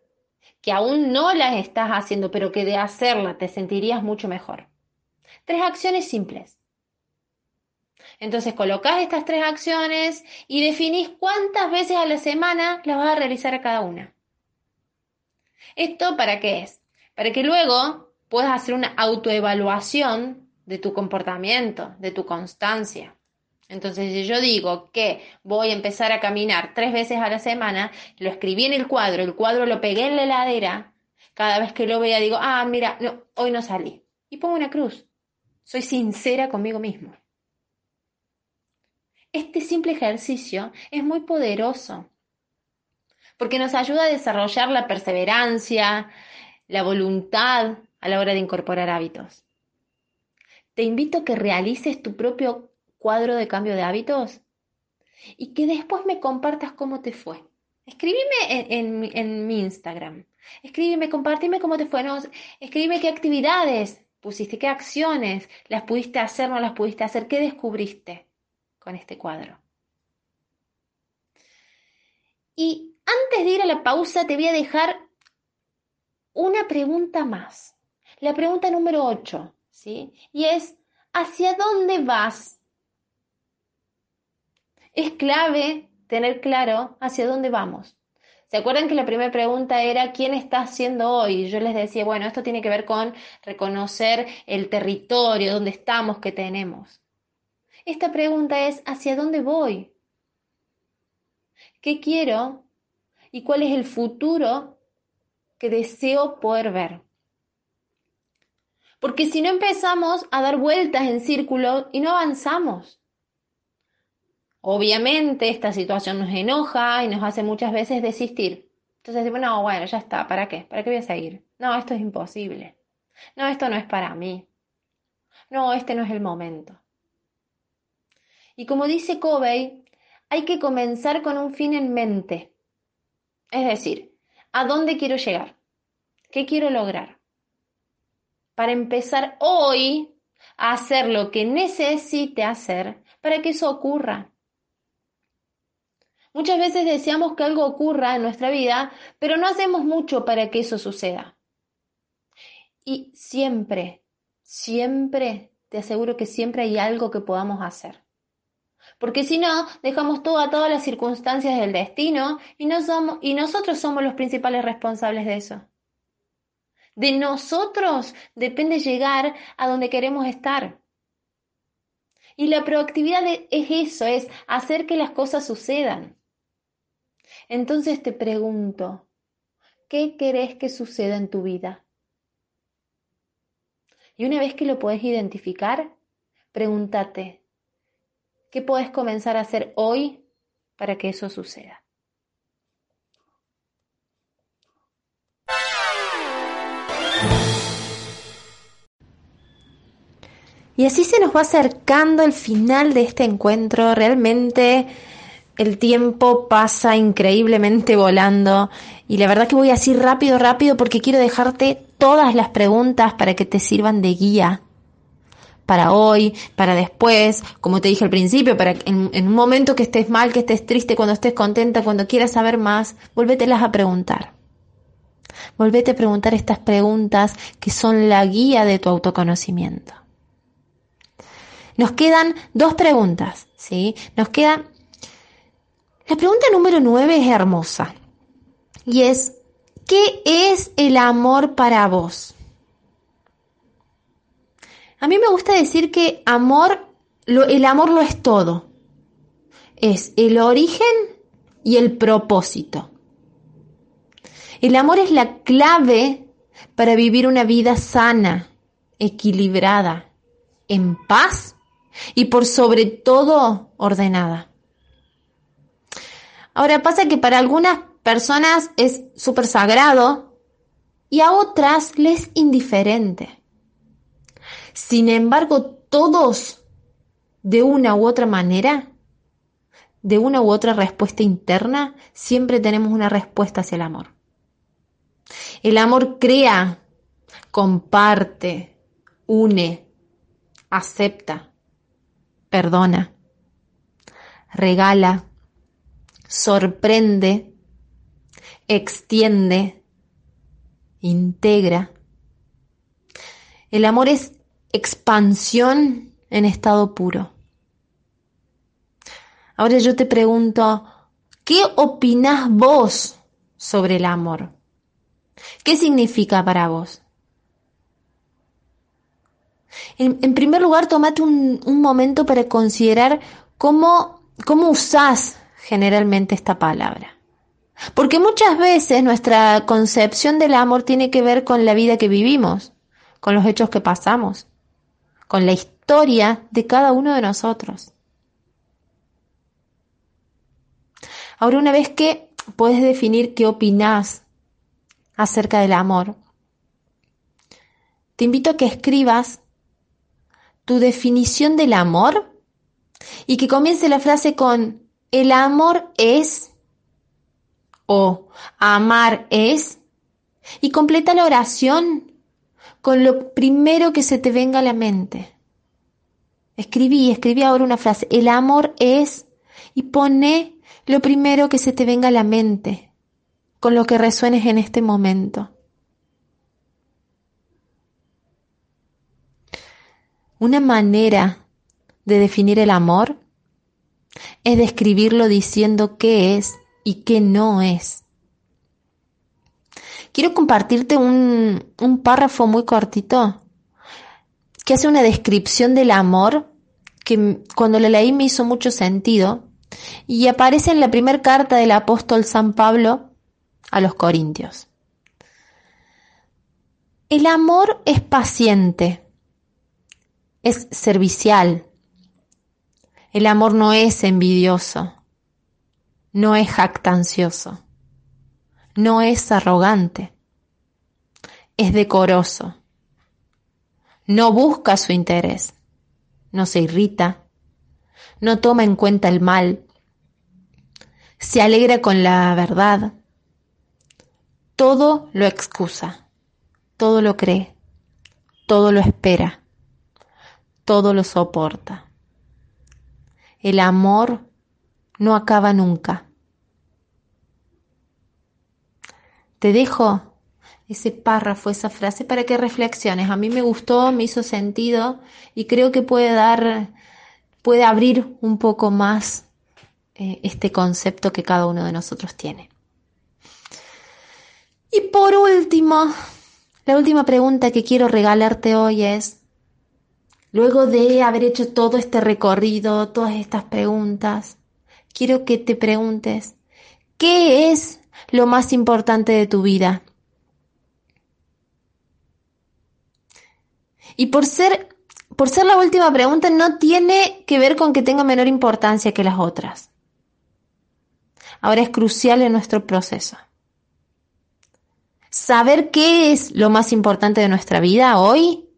que 0.60 0.74
aún 0.74 1.13
no 1.13 1.34
las 1.34 1.56
estás 1.56 1.91
haciendo, 1.91 2.30
pero 2.30 2.52
que 2.52 2.65
de 2.65 2.76
hacerla 2.76 3.38
te 3.38 3.48
sentirías 3.48 4.04
mucho 4.04 4.28
mejor. 4.28 4.67
Tres 5.46 5.62
acciones 5.62 6.10
simples. 6.10 6.60
Entonces 8.19 8.54
colocás 8.54 9.02
estas 9.02 9.26
tres 9.26 9.43
acciones 9.43 10.23
y 10.47 10.63
definís 10.65 11.10
cuántas 11.19 11.71
veces 11.71 11.97
a 11.97 12.06
la 12.06 12.17
semana 12.17 12.82
las 12.86 12.97
vas 12.97 13.10
a 13.10 13.15
realizar 13.15 13.54
a 13.54 13.62
cada 13.62 13.82
una. 13.82 14.13
¿Esto 15.76 16.15
para 16.17 16.39
qué 16.39 16.62
es? 16.62 16.82
Para 17.15 17.32
que 17.32 17.43
luego 17.43 18.13
puedas 18.30 18.52
hacer 18.52 18.73
una 18.73 18.93
autoevaluación 18.97 20.49
de 20.65 20.78
tu 20.78 20.93
comportamiento, 20.93 21.95
de 21.99 22.12
tu 22.12 22.26
constancia. 22.26 23.15
Entonces, 23.69 24.13
si 24.13 24.26
yo 24.26 24.39
digo 24.39 24.91
que 24.91 25.23
voy 25.43 25.69
a 25.69 25.73
empezar 25.73 26.12
a 26.12 26.19
caminar 26.19 26.73
tres 26.76 26.93
veces 26.93 27.17
a 27.19 27.30
la 27.30 27.39
semana, 27.39 27.91
lo 28.17 28.30
escribí 28.30 28.65
en 28.65 28.73
el 28.73 28.88
cuadro, 28.88 29.23
el 29.23 29.36
cuadro 29.36 29.65
lo 29.65 29.82
pegué 29.82 30.08
en 30.08 30.15
la 30.15 30.23
heladera, 30.23 30.93
cada 31.34 31.60
vez 31.60 31.73
que 31.73 31.88
lo 31.88 31.99
vea 31.99 32.19
digo, 32.19 32.38
ah, 32.39 32.63
mira, 32.65 32.99
hoy 33.36 33.52
no 33.52 33.62
salí. 33.62 34.04
Y 34.30 34.38
pongo 34.38 34.56
una 34.56 34.69
cruz. 34.69 35.06
soy 35.63 35.82
sincera 35.82 36.49
conmigo 36.49 36.80
mismo. 36.80 37.15
Este 39.34 39.62
simple 39.62 39.93
ejercicio 39.93 40.72
es 40.91 41.04
muy 41.04 41.22
poderoso 41.22 42.08
porque 43.36 43.58
nos 43.58 43.74
ayuda 43.74 44.04
a 44.04 44.10
desarrollar 44.10 44.69
la 44.69 44.86
perseverancia, 44.86 46.12
la 46.67 46.84
voluntad 46.84 47.80
a 48.00 48.10
la 48.10 48.19
hora 48.19 48.34
de 48.34 48.39
incorporar 48.39 48.91
hábitos. 48.91 49.43
Te 50.76 50.84
invito 50.84 51.17
a 51.17 51.26
que 51.26 51.36
realices 51.36 52.04
tu 52.04 52.15
propio 52.15 52.69
cuadro 53.00 53.36
de 53.36 53.48
cambio 53.48 53.76
de 53.76 53.82
hábitos 53.82 54.41
y 55.36 55.56
que 55.56 55.65
después 55.65 56.06
me 56.06 56.19
compartas 56.19 56.74
cómo 56.74 57.02
te 57.02 57.12
fue. 57.12 57.43
Escríbeme 57.88 58.67
en, 58.69 59.48
mi 59.48 59.60
Instagram. 59.62 60.26
Escríbeme, 60.62 61.10
compárteme 61.10 61.60
cómo 61.60 61.76
te 61.78 61.88
fue. 61.88 62.04
No, 62.04 62.19
escríbeme 62.60 63.02
qué 63.02 63.10
actividades 63.10 64.06
pusiste, 64.19 64.60
qué 64.60 64.67
acciones 64.67 65.50
las 65.69 65.84
pudiste 65.84 66.19
hacer, 66.19 66.52
no 66.52 66.60
las 66.60 66.74
pudiste 66.74 67.04
hacer, 67.04 67.28
qué 67.28 67.39
descubriste 67.39 68.28
con 68.84 68.96
este 68.96 69.17
cuadro. 69.17 69.58
Y 72.56 72.96
antes 73.06 73.46
de 73.46 73.52
ir 73.52 73.62
a 73.62 73.65
la 73.65 73.84
pausa, 73.84 74.28
te 74.28 74.36
voy 74.36 74.48
a 74.48 74.54
dejar 74.54 75.00
una 76.34 76.67
pregunta 76.67 77.26
más. 77.26 77.76
La 78.19 78.34
pregunta 78.34 78.69
número 78.69 79.04
8, 79.06 79.54
¿sí? 79.69 80.13
Y 80.32 80.46
es, 80.46 80.76
¿hacia 81.13 81.56
dónde 81.56 82.00
vas? 82.00 82.60
Es 84.93 85.12
clave 85.13 85.89
tener 86.08 86.41
claro 86.41 86.98
hacia 87.00 87.26
dónde 87.26 87.50
vamos. 87.50 87.98
¿Se 88.48 88.58
acuerdan 88.58 88.88
que 88.88 88.93
la 88.93 89.06
primera 89.06 89.32
pregunta 89.32 89.82
era 89.82 90.12
quién 90.12 90.36
está 90.36 90.62
haciendo 90.62 91.10
hoy? 91.10 91.50
Yo 91.50 91.60
les 91.60 91.74
decía, 91.74 92.06
bueno, 92.06 92.28
esto 92.28 92.43
tiene 92.43 92.62
que 92.62 92.69
ver 92.69 92.86
con 92.86 93.15
reconocer 93.41 94.28
el 94.46 94.69
territorio, 94.69 95.54
dónde 95.54 95.72
estamos, 95.72 96.19
qué 96.19 96.32
tenemos. 96.32 97.03
Esta 97.86 98.12
pregunta 98.12 98.67
es, 98.67 98.82
¿hacia 98.86 99.15
dónde 99.15 99.41
voy? 99.41 99.93
¿Qué 101.82 102.00
quiero? 102.00 102.63
¿Y 103.32 103.43
cuál 103.43 103.63
es 103.63 103.72
el 103.72 103.84
futuro 103.84 104.80
que 105.58 105.69
deseo 105.69 106.39
poder 106.39 106.72
ver? 106.72 107.02
Porque 109.02 109.26
si 109.26 109.41
no 109.41 109.50
empezamos 109.50 110.26
a 110.32 110.41
dar 110.41 110.58
vueltas 110.58 111.04
en 111.04 111.19
círculo 111.19 111.89
y 111.91 112.00
no 112.00 112.12
avanzamos. 112.12 113.02
Obviamente 114.62 115.50
esta 115.50 115.74
situación 115.74 116.19
nos 116.19 116.30
enoja 116.30 117.04
y 117.04 117.10
nos 117.10 117.22
hace 117.22 117.43
muchas 117.43 117.74
veces 117.74 118.02
desistir. 118.02 118.72
Entonces 118.98 119.26
decimos, 119.26 119.41
no, 119.41 119.62
bueno, 119.62 119.86
ya 119.86 119.98
está, 119.98 120.26
¿para 120.26 120.48
qué? 120.48 120.62
¿Para 120.69 120.86
qué 120.86 120.89
voy 120.89 121.00
a 121.00 121.02
seguir? 121.02 121.46
No, 121.60 121.76
esto 121.76 121.93
es 121.93 122.00
imposible. 122.00 122.78
No, 123.36 123.46
esto 123.48 123.67
no 123.67 123.76
es 123.76 123.84
para 123.84 124.15
mí. 124.15 124.48
No, 125.50 125.74
este 125.74 125.96
no 125.96 126.04
es 126.04 126.12
el 126.12 126.22
momento. 126.22 126.80
Y 128.56 128.66
como 128.66 128.86
dice 128.86 129.20
Covey, 129.20 129.84
hay 130.30 130.46
que 130.46 130.60
comenzar 130.60 131.22
con 131.22 131.38
un 131.38 131.54
fin 131.54 131.74
en 131.74 131.94
mente. 131.94 132.54
Es 133.52 133.68
decir, 133.68 134.18
¿a 134.52 134.66
dónde 134.66 134.98
quiero 134.98 135.16
llegar? 135.16 135.56
¿Qué 136.32 136.46
quiero 136.46 136.70
lograr? 136.70 137.20
Para 138.56 138.72
empezar 138.72 139.38
hoy 139.39 140.16
a 140.58 140.74
hacer 140.74 141.08
lo 141.08 141.32
que 141.32 141.46
necesite 141.46 142.44
hacer 142.44 143.04
para 143.22 143.42
que 143.42 143.50
eso 143.50 143.70
ocurra. 143.70 144.32
Muchas 146.34 146.58
veces 146.58 146.86
deseamos 146.86 147.36
que 147.36 147.44
algo 147.44 147.63
ocurra 147.66 148.16
en 148.16 148.24
nuestra 148.24 148.50
vida, 148.50 148.92
pero 149.20 149.38
no 149.38 149.48
hacemos 149.48 149.84
mucho 149.84 150.26
para 150.26 150.50
que 150.50 150.60
eso 150.60 150.80
suceda. 150.80 151.38
Y 152.84 153.12
siempre, 153.13 154.04
siempre, 154.42 155.52
te 155.70 155.78
aseguro 155.78 156.18
que 156.18 156.26
siempre 156.26 156.63
hay 156.63 156.78
algo 156.78 157.12
que 157.12 157.22
podamos 157.22 157.62
hacer. 157.62 158.03
Porque 159.04 159.26
si 159.26 159.38
no, 159.38 159.68
dejamos 159.82 160.24
todo 160.24 160.39
a 160.39 160.50
todas 160.50 160.72
las 160.72 160.86
circunstancias 160.86 161.60
del 161.60 161.74
destino 161.74 162.39
y, 162.58 162.68
no 162.68 162.82
somos, 162.82 163.18
y 163.22 163.34
nosotros 163.34 163.78
somos 163.78 164.02
los 164.02 164.13
principales 164.13 164.63
responsables 164.63 165.26
de 165.26 165.36
eso. 165.36 165.62
De 166.96 167.12
nosotros 167.12 168.16
depende 168.34 168.80
llegar 168.80 169.36
a 169.58 169.68
donde 169.68 169.89
queremos 169.89 170.26
estar. 170.26 170.80
Y 172.38 172.48
la 172.48 172.63
proactividad 172.63 173.24
es 173.26 173.68
eso, 173.70 174.06
es 174.06 174.30
hacer 174.48 174.86
que 174.86 174.96
las 174.96 175.12
cosas 175.12 175.46
sucedan. 175.46 176.16
Entonces 177.50 178.02
te 178.02 178.13
pregunto, 178.13 179.06
¿qué 179.89 180.16
querés 180.16 180.56
que 180.56 180.70
suceda 180.70 181.18
en 181.18 181.30
tu 181.30 181.42
vida? 181.44 181.84
Y 184.16 184.24
una 184.24 184.39
vez 184.39 184.54
que 184.54 184.63
lo 184.63 184.80
puedes 184.80 185.04
identificar, 185.04 185.94
pregúntate, 186.54 187.42
¿qué 188.54 188.62
puedes 188.62 188.92
comenzar 188.92 189.36
a 189.36 189.39
hacer 189.39 189.74
hoy 189.76 190.24
para 190.78 190.96
que 190.96 191.10
eso 191.10 191.28
suceda? 191.28 191.82
Y 200.76 200.86
así 200.86 201.04
se 201.04 201.20
nos 201.20 201.36
va 201.36 201.42
acercando 201.42 202.22
el 202.22 202.32
final 202.32 202.94
de 202.94 203.02
este 203.02 203.24
encuentro. 203.24 203.96
Realmente 203.96 204.86
el 205.58 205.80
tiempo 205.80 206.48
pasa 206.48 206.96
increíblemente 206.96 207.96
volando 207.96 208.70
y 209.08 209.18
la 209.18 209.26
verdad 209.26 209.48
que 209.48 209.56
voy 209.56 209.72
así 209.72 209.96
rápido, 209.96 210.38
rápido 210.38 210.78
porque 210.78 211.02
quiero 211.02 211.18
dejarte 211.18 211.84
todas 211.98 212.36
las 212.36 212.50
preguntas 212.50 213.16
para 213.16 213.34
que 213.34 213.46
te 213.46 213.60
sirvan 213.60 214.04
de 214.04 214.13
guía 214.13 214.62
para 215.65 215.93
hoy, 215.93 216.34
para 216.56 216.76
después, 216.76 217.43
como 217.62 217.82
te 217.82 217.88
dije 217.89 218.04
al 218.04 218.10
principio, 218.10 218.58
para 218.58 218.76
en, 218.86 219.28
un 219.28 219.34
momento 219.34 219.76
que 219.76 219.84
estés 219.84 220.10
mal, 220.10 220.34
que 220.34 220.39
estés 220.39 220.65
triste, 220.65 220.95
cuando 220.95 221.13
estés 221.13 221.34
contenta, 221.34 221.84
cuando 221.84 222.08
quieras 222.08 222.32
saber 222.32 222.58
más, 222.58 222.95
volvételas 223.15 223.63
a 223.63 223.71
preguntar. 223.71 224.34
Volvete 225.58 225.91
a 225.91 225.95
preguntar 225.95 226.34
estas 226.34 226.60
preguntas 226.60 227.34
que 227.60 227.71
son 227.71 228.10
la 228.10 228.26
guía 228.26 228.65
de 228.65 228.80
tu 228.80 228.89
autoconocimiento. 228.89 229.93
Nos 231.76 231.93
quedan 231.93 232.36
dos 232.54 232.76
preguntas, 232.76 233.47
¿sí? 233.58 233.95
Nos 234.15 234.30
queda 234.30 234.63
la 236.08 236.17
pregunta 236.17 236.47
número 236.52 236.82
nueve 236.82 237.17
es 237.17 237.28
hermosa 237.28 237.95
y 238.86 239.04
es, 239.04 239.38
¿qué 239.88 240.21
es 240.26 240.71
el 240.76 240.97
amor 240.97 241.56
para 241.56 241.88
vos? 241.88 242.36
A 245.04 245.08
mí 245.10 245.18
me 245.18 245.28
gusta 245.28 245.52
decir 245.52 245.92
que 245.92 246.24
amor, 246.26 246.88
el 247.26 247.66
amor 247.66 247.89
lo 247.89 248.00
es 248.00 248.22
todo. 248.22 248.70
Es 249.76 250.13
el 250.16 250.38
origen 250.38 250.88
y 251.62 251.76
el 251.76 251.98
propósito. 251.98 252.89
El 254.62 254.78
amor 254.78 255.00
es 255.00 255.12
la 255.12 255.39
clave 255.39 256.30
para 256.76 256.96
vivir 256.96 257.28
una 257.28 257.44
vida 257.44 257.76
sana, 257.76 258.48
equilibrada, 258.98 260.10
en 260.70 260.96
paz 261.06 261.58
y 262.16 262.26
por 262.26 262.46
sobre 262.46 262.86
todo 262.86 263.74
ordenada. 263.76 264.52
Ahora 266.54 266.82
pasa 266.82 267.10
que 267.10 267.18
para 267.18 267.39
algunas 267.39 267.80
personas 268.04 268.72
es 268.78 269.04
súper 269.18 269.48
sagrado 269.48 270.39
y 271.10 271.20
a 271.20 271.34
otras 271.34 272.00
les 272.00 272.30
indiferente. 272.36 273.42
Sin 274.74 275.10
embargo, 275.10 275.64
todos, 275.90 276.64
de 277.44 277.63
una 277.63 277.96
u 277.96 278.08
otra 278.08 278.26
manera, 278.26 278.92
de 280.02 280.17
una 280.17 280.42
u 280.42 280.50
otra 280.50 280.74
respuesta 280.74 281.24
interna, 281.24 281.96
siempre 282.13 282.60
tenemos 282.60 282.92
una 282.92 283.10
respuesta 283.10 283.62
hacia 283.62 283.76
el 283.76 283.82
amor. 283.84 284.13
El 285.62 285.78
amor 285.78 286.19
crea, 286.19 286.80
comparte, 287.52 288.78
une, 289.26 289.88
acepta, 290.69 291.52
perdona, 292.50 293.13
regala, 294.54 295.26
sorprende, 296.28 297.54
extiende, 298.67 299.84
integra. 301.00 301.92
El 303.71 303.86
amor 303.86 304.10
es 304.10 304.33
expansión 304.74 306.12
en 306.30 306.46
estado 306.46 306.94
puro. 306.94 307.32
Ahora 309.56 309.78
yo 309.78 309.96
te 309.96 310.06
pregunto, 310.06 310.84
¿qué 311.44 311.62
opinás 311.76 312.50
vos 312.50 313.15
sobre 313.56 313.98
el 313.98 314.06
amor? 314.06 314.50
¿Qué 315.63 315.78
significa 315.78 316.44
para 316.44 316.67
vos? 316.67 317.02
En, 319.98 320.34
primer 320.34 320.62
lugar, 320.62 320.88
tomate 320.88 321.21
un, 321.21 321.60
momento 321.82 322.26
para 322.26 322.48
considerar 322.48 323.19
cómo, 323.58 324.21
cómo 324.46 324.69
usás 324.69 325.38
generalmente 325.58 326.36
esta 326.36 326.58
palabra. 326.58 327.17
Porque 327.94 328.19
muchas 328.19 328.58
veces 328.58 329.04
nuestra 329.04 329.65
concepción 329.65 330.40
del 330.40 330.54
amor 330.54 330.84
tiene 330.84 331.12
que 331.12 331.21
ver 331.21 331.44
con 331.44 331.65
la 331.65 331.74
vida 331.74 331.98
que 331.98 332.08
vivimos, 332.08 332.74
con 333.19 333.36
los 333.36 333.46
hechos 333.46 333.69
que 333.69 333.82
pasamos, 333.82 334.48
con 335.34 335.48
la 335.48 335.54
historia 335.54 336.48
de 336.52 336.67
cada 336.67 336.92
uno 336.92 337.15
de 337.15 337.21
nosotros. 337.23 337.92
Ahora, 341.40 341.58
una 341.58 341.71
vez 341.71 341.90
que 341.90 342.29
puedes 342.56 342.84
definir 342.84 343.34
qué 343.34 343.48
opinas 343.48 344.21
acerca 345.15 345.62
del 345.62 345.73
amor, 345.73 346.15
te 348.15 348.25
invito 348.25 348.52
a 348.52 348.58
que 348.58 348.67
escribas 348.67 349.40
tu 350.65 350.77
definición 350.77 351.58
del 351.58 351.73
amor 351.73 352.31
y 353.25 353.38
que 353.38 353.48
comience 353.48 353.90
la 353.90 354.00
frase 354.00 354.36
con 354.36 354.88
el 355.10 355.31
amor 355.31 355.92
es 355.98 356.52
o 357.88 358.27
amar 358.60 359.25
es 359.31 359.79
y 360.62 360.69
completa 360.69 361.15
la 361.15 361.25
oración 361.25 362.13
con 362.84 363.06
lo 363.06 363.34
primero 363.34 363.94
que 363.94 364.04
se 364.04 364.17
te 364.17 364.29
venga 364.29 364.60
a 364.60 364.62
la 364.62 364.73
mente. 364.73 365.34
Escribí, 366.58 367.12
escribí 367.12 367.42
ahora 367.42 367.63
una 367.63 367.77
frase, 367.77 368.10
el 368.12 368.27
amor 368.27 368.75
es 368.77 369.25
y 369.73 369.84
pone 369.84 370.58
lo 370.86 371.00
primero 371.00 371.48
que 371.48 371.60
se 371.60 371.71
te 371.71 371.86
venga 371.86 372.10
a 372.10 372.12
la 372.12 372.25
mente, 372.25 372.92
con 373.62 373.73
lo 373.73 373.86
que 373.86 373.98
resuenes 373.98 374.46
en 374.46 374.58
este 374.58 374.81
momento. 374.81 375.50
Una 380.38 380.60
manera 380.60 381.48
de 382.04 382.19
definir 382.19 382.60
el 382.60 382.69
amor 382.69 383.17
es 384.44 384.58
describirlo 384.58 385.29
diciendo 385.29 385.98
qué 385.98 386.36
es 386.36 386.54
y 386.84 386.96
qué 387.06 387.21
no 387.21 387.62
es. 387.62 388.02
Quiero 390.14 390.34
compartirte 390.34 390.96
un, 390.96 391.74
un 391.82 392.02
párrafo 392.02 392.48
muy 392.48 392.64
cortito 392.64 393.44
que 394.64 394.76
hace 394.76 394.88
una 394.88 395.02
descripción 395.02 395.76
del 395.76 395.92
amor 395.92 396.50
que 397.04 397.44
cuando 397.54 397.82
lo 397.82 397.90
leí 397.90 398.14
me 398.14 398.24
hizo 398.24 398.46
mucho 398.46 398.72
sentido 398.72 399.50
y 400.08 400.28
aparece 400.28 400.72
en 400.72 400.80
la 400.80 400.90
primera 400.90 401.22
carta 401.22 401.58
del 401.58 401.72
apóstol 401.72 402.24
San 402.24 402.54
Pablo 402.54 403.10
a 403.72 403.82
los 403.82 403.96
Corintios. 403.96 404.70
El 407.10 407.26
amor 407.26 407.82
es 407.86 408.00
paciente 408.00 409.04
es 410.44 410.68
servicial. 410.72 411.66
El 413.14 413.26
amor 413.28 413.54
no 413.54 413.74
es 413.74 414.04
envidioso, 414.04 414.94
no 416.12 416.36
es 416.36 416.50
jactancioso, 416.50 417.63
no 418.76 419.02
es 419.02 419.32
arrogante, 419.32 420.13
es 421.58 421.74
decoroso, 421.74 422.56
no 424.06 424.32
busca 424.32 424.78
su 424.78 424.92
interés, 424.92 425.54
no 426.32 426.46
se 426.46 426.62
irrita, 426.62 427.24
no 428.19 428.40
toma 428.40 428.63
en 428.63 428.76
cuenta 428.76 429.08
el 429.10 429.21
mal, 429.21 429.63
se 431.19 431.42
alegra 431.42 431.82
con 431.82 432.04
la 432.04 432.34
verdad, 432.36 432.94
todo 434.56 435.10
lo 435.13 435.26
excusa, 435.26 436.08
todo 436.78 437.02
lo 437.02 437.15
cree, 437.17 437.56
todo 438.46 438.71
lo 438.71 438.80
espera. 438.80 439.40
Todo 440.65 440.94
lo 440.94 441.04
soporta. 441.04 441.88
El 443.40 443.60
amor 443.60 444.30
no 444.98 445.15
acaba 445.15 445.54
nunca. 445.54 446.06
Te 449.44 449.52
dejo 449.52 450.02
ese 450.69 450.91
párrafo, 450.91 451.50
esa 451.50 451.69
frase 451.69 452.06
para 452.06 452.23
que 452.23 452.37
reflexiones. 452.37 453.10
A 453.10 453.17
mí 453.17 453.29
me 453.29 453.41
gustó, 453.41 453.91
me 453.91 454.04
hizo 454.04 454.23
sentido 454.23 455.02
y 455.35 455.48
creo 455.48 455.73
que 455.73 455.81
puede 455.81 456.13
dar, 456.13 456.69
puede 457.41 457.65
abrir 457.65 458.15
un 458.21 458.37
poco 458.37 458.71
más 458.71 459.25
eh, 459.96 460.21
este 460.23 460.54
concepto 460.54 461.12
que 461.12 461.23
cada 461.23 461.46
uno 461.46 461.65
de 461.65 461.73
nosotros 461.73 462.15
tiene. 462.15 462.48
Y 464.71 464.79
por 464.94 465.13
último, 465.13 465.94
la 466.65 466.77
última 466.77 467.04
pregunta 467.04 467.52
que 467.52 467.65
quiero 467.65 467.89
regalarte 467.89 468.56
hoy 468.56 468.83
es, 468.83 469.17
Luego 470.31 470.67
de 470.67 471.04
haber 471.04 471.25
hecho 471.25 471.50
todo 471.50 471.77
este 471.77 472.00
recorrido, 472.00 472.87
todas 472.94 473.15
estas 473.15 473.44
preguntas, 473.44 474.37
quiero 474.94 475.25
que 475.25 475.37
te 475.37 475.58
preguntes, 475.58 476.35
¿qué 476.98 477.52
es 477.52 477.81
lo 478.10 478.25
más 478.25 478.54
importante 478.54 479.12
de 479.12 479.27
tu 479.27 479.41
vida? 479.41 479.81
Y 483.96 484.08
por 484.08 484.25
ser, 484.25 484.75
por 485.15 485.29
ser 485.29 485.46
la 485.46 485.58
última 485.58 485.91
pregunta, 485.91 486.29
no 486.29 486.58
tiene 486.58 487.23
que 487.27 487.39
ver 487.39 487.56
con 487.56 487.73
que 487.73 487.81
tenga 487.81 488.04
menor 488.04 488.27
importancia 488.27 488.94
que 488.94 489.04
las 489.04 489.19
otras. 489.19 489.69
Ahora 491.41 491.62
es 491.62 491.69
crucial 491.69 492.21
en 492.21 492.31
nuestro 492.31 492.65
proceso. 492.65 493.17
Saber 495.10 495.71
qué 495.71 496.12
es 496.12 496.31
lo 496.31 496.50
más 496.50 496.71
importante 496.71 497.21
de 497.21 497.29
nuestra 497.29 497.60
vida 497.60 498.00
hoy 498.00 498.50